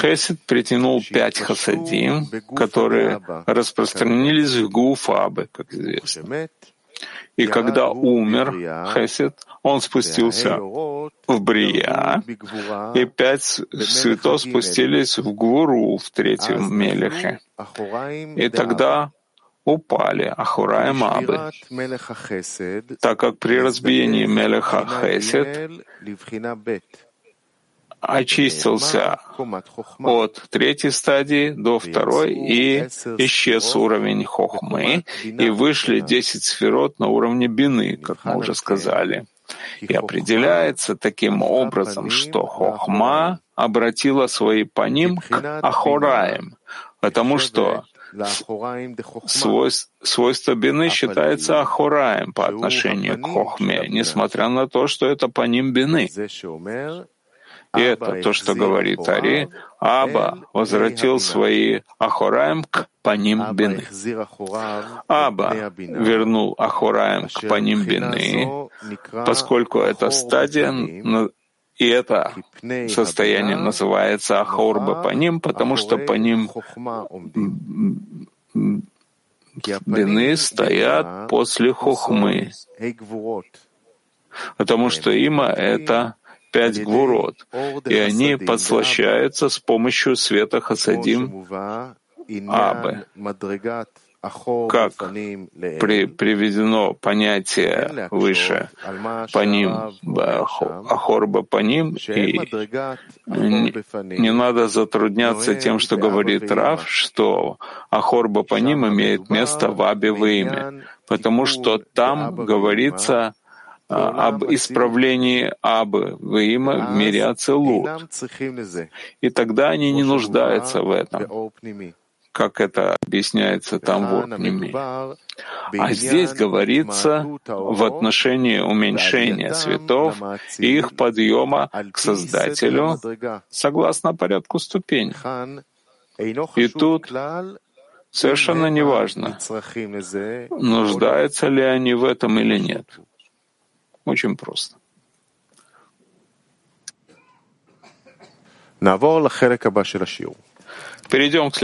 Хесед 0.00 0.38
притянул 0.46 1.02
пять 1.02 1.38
хасадим, 1.38 2.26
которые 2.54 3.20
распространились 3.46 4.54
в 4.54 4.68
Гуфабы, 4.68 5.48
как 5.52 5.72
известно. 5.72 6.48
И 7.36 7.46
когда 7.46 7.90
умер 7.90 8.52
Хесед, 8.92 9.38
он 9.62 9.80
спустился 9.80 10.58
в 10.58 11.40
Брия, 11.40 12.22
и 12.94 13.04
пять 13.06 13.42
святов 13.42 14.40
спустились 14.40 15.18
в 15.18 15.32
Гвуру 15.34 15.96
в 15.96 16.10
третьем 16.10 16.76
Мелехе. 16.76 17.40
И 18.36 18.48
тогда 18.48 19.12
упали 19.64 20.32
Ахураем 20.36 21.04
Абы, 21.04 21.52
так 23.00 23.20
как 23.20 23.38
при 23.38 23.60
разбиении 23.60 24.26
Мелеха 24.26 24.86
Хесед 24.86 25.70
очистился 28.02 29.20
от 29.98 30.42
третьей 30.50 30.90
стадии 30.90 31.50
до 31.50 31.78
второй 31.78 32.32
и 32.34 32.80
исчез 33.18 33.76
уровень 33.76 34.24
хохмы, 34.24 35.04
и 35.22 35.50
вышли 35.50 36.00
десять 36.00 36.42
сферот 36.42 36.98
на 36.98 37.06
уровне 37.06 37.46
бины, 37.46 37.96
как 37.96 38.24
мы 38.24 38.36
уже 38.36 38.54
сказали. 38.54 39.26
И 39.80 39.94
определяется 39.94 40.96
таким 40.96 41.42
образом, 41.42 42.10
что 42.10 42.46
хохма 42.46 43.40
обратила 43.54 44.26
свои 44.26 44.64
по 44.64 44.88
ним 44.88 45.18
к 45.18 45.60
Ахураем, 45.62 46.56
потому 47.00 47.38
что 47.38 47.84
свойство 50.02 50.54
бины 50.54 50.88
считается 50.90 51.60
ахураем 51.60 52.32
по 52.32 52.46
отношению 52.46 53.20
к 53.20 53.26
хохме, 53.26 53.86
несмотря 53.88 54.48
на 54.48 54.68
то, 54.68 54.86
что 54.86 55.06
это 55.06 55.28
по 55.28 55.42
ним 55.42 55.72
бины. 55.72 56.08
И 57.74 57.80
это 57.80 58.20
то, 58.22 58.32
что 58.34 58.54
говорит 58.54 59.08
Ари, 59.08 59.48
Аба 59.80 60.44
возвратил 60.52 61.18
свои 61.18 61.80
Ахураем 61.98 62.64
к 62.64 62.88
паним 63.02 63.42
бины. 63.54 63.84
Аба 65.08 65.72
вернул 65.76 66.54
Ахураем 66.58 67.28
к 67.28 67.48
паним 67.48 67.84
бины, 67.84 68.68
поскольку 69.24 69.80
эта 69.80 70.10
стадия 70.10 70.70
и 71.76 71.88
это 71.88 72.32
состояние 72.88 73.56
называется 73.56 74.40
ахорба 74.40 75.02
по 75.02 75.08
ним, 75.10 75.40
потому 75.40 75.76
что 75.76 75.98
по 75.98 76.12
ним 76.12 76.50
бины 79.86 80.36
стоят 80.36 81.28
после 81.28 81.72
хохмы, 81.72 82.50
потому 84.56 84.90
что 84.90 85.10
има— 85.10 85.46
это 85.56 86.14
пять 86.52 86.82
гвурот, 86.82 87.46
и 87.86 87.96
они 87.96 88.36
подслащаются 88.36 89.48
с 89.48 89.58
помощью 89.58 90.16
света 90.16 90.60
хасадим 90.60 91.46
Абы 92.48 93.06
как 94.22 94.92
при, 94.98 96.06
приведено 96.06 96.94
понятие 96.94 98.08
выше. 98.10 98.68
По 99.32 99.44
ним, 99.44 99.72
ахорба 100.88 101.42
по 101.42 101.58
ним, 101.58 101.96
и 101.96 102.38
не, 103.26 104.18
не 104.18 104.32
надо 104.32 104.68
затрудняться 104.68 105.56
тем, 105.56 105.80
что 105.80 105.96
говорит 105.96 106.50
Рав, 106.52 106.88
что 106.88 107.58
ахорба 107.90 108.44
по 108.44 108.56
ним 108.56 108.86
имеет 108.86 109.28
место 109.28 109.70
в 109.70 109.82
Абе 109.82 110.12
в 110.12 110.24
имя, 110.24 110.84
потому 111.08 111.44
что 111.44 111.78
там 111.78 112.34
говорится 112.36 113.34
а, 113.88 114.28
об 114.28 114.44
исправлении 114.44 115.52
Абы 115.62 116.16
в 116.20 116.36
имя 116.36 116.86
в 116.86 116.96
мире 116.96 117.24
Ацелут. 117.24 117.88
И 119.20 119.30
тогда 119.30 119.70
они 119.70 119.92
не 119.92 120.04
нуждаются 120.04 120.82
в 120.82 120.92
этом 120.92 121.50
как 122.32 122.60
это 122.60 122.96
объясняется 123.06 123.78
там 123.78 124.06
в 124.06 124.14
Урпниме. 124.14 124.72
А 125.78 125.92
здесь 125.92 126.32
говорится 126.32 127.26
в 127.46 127.84
отношении 127.84 128.58
уменьшения 128.58 129.52
цветов 129.52 130.20
и 130.58 130.78
их 130.78 130.96
подъема 130.96 131.70
к 131.92 131.98
Создателю 131.98 132.98
согласно 133.50 134.14
порядку 134.14 134.58
ступеней. 134.58 135.14
И 136.56 136.68
тут 136.68 137.12
совершенно 138.10 138.66
неважно, 138.66 139.38
нуждаются 140.50 141.48
ли 141.48 141.62
они 141.62 141.94
в 141.94 142.04
этом 142.04 142.38
или 142.38 142.58
нет. 142.58 142.86
Очень 144.04 144.36
просто. 144.36 144.76
Перейдем 151.08 151.50
к 151.50 151.56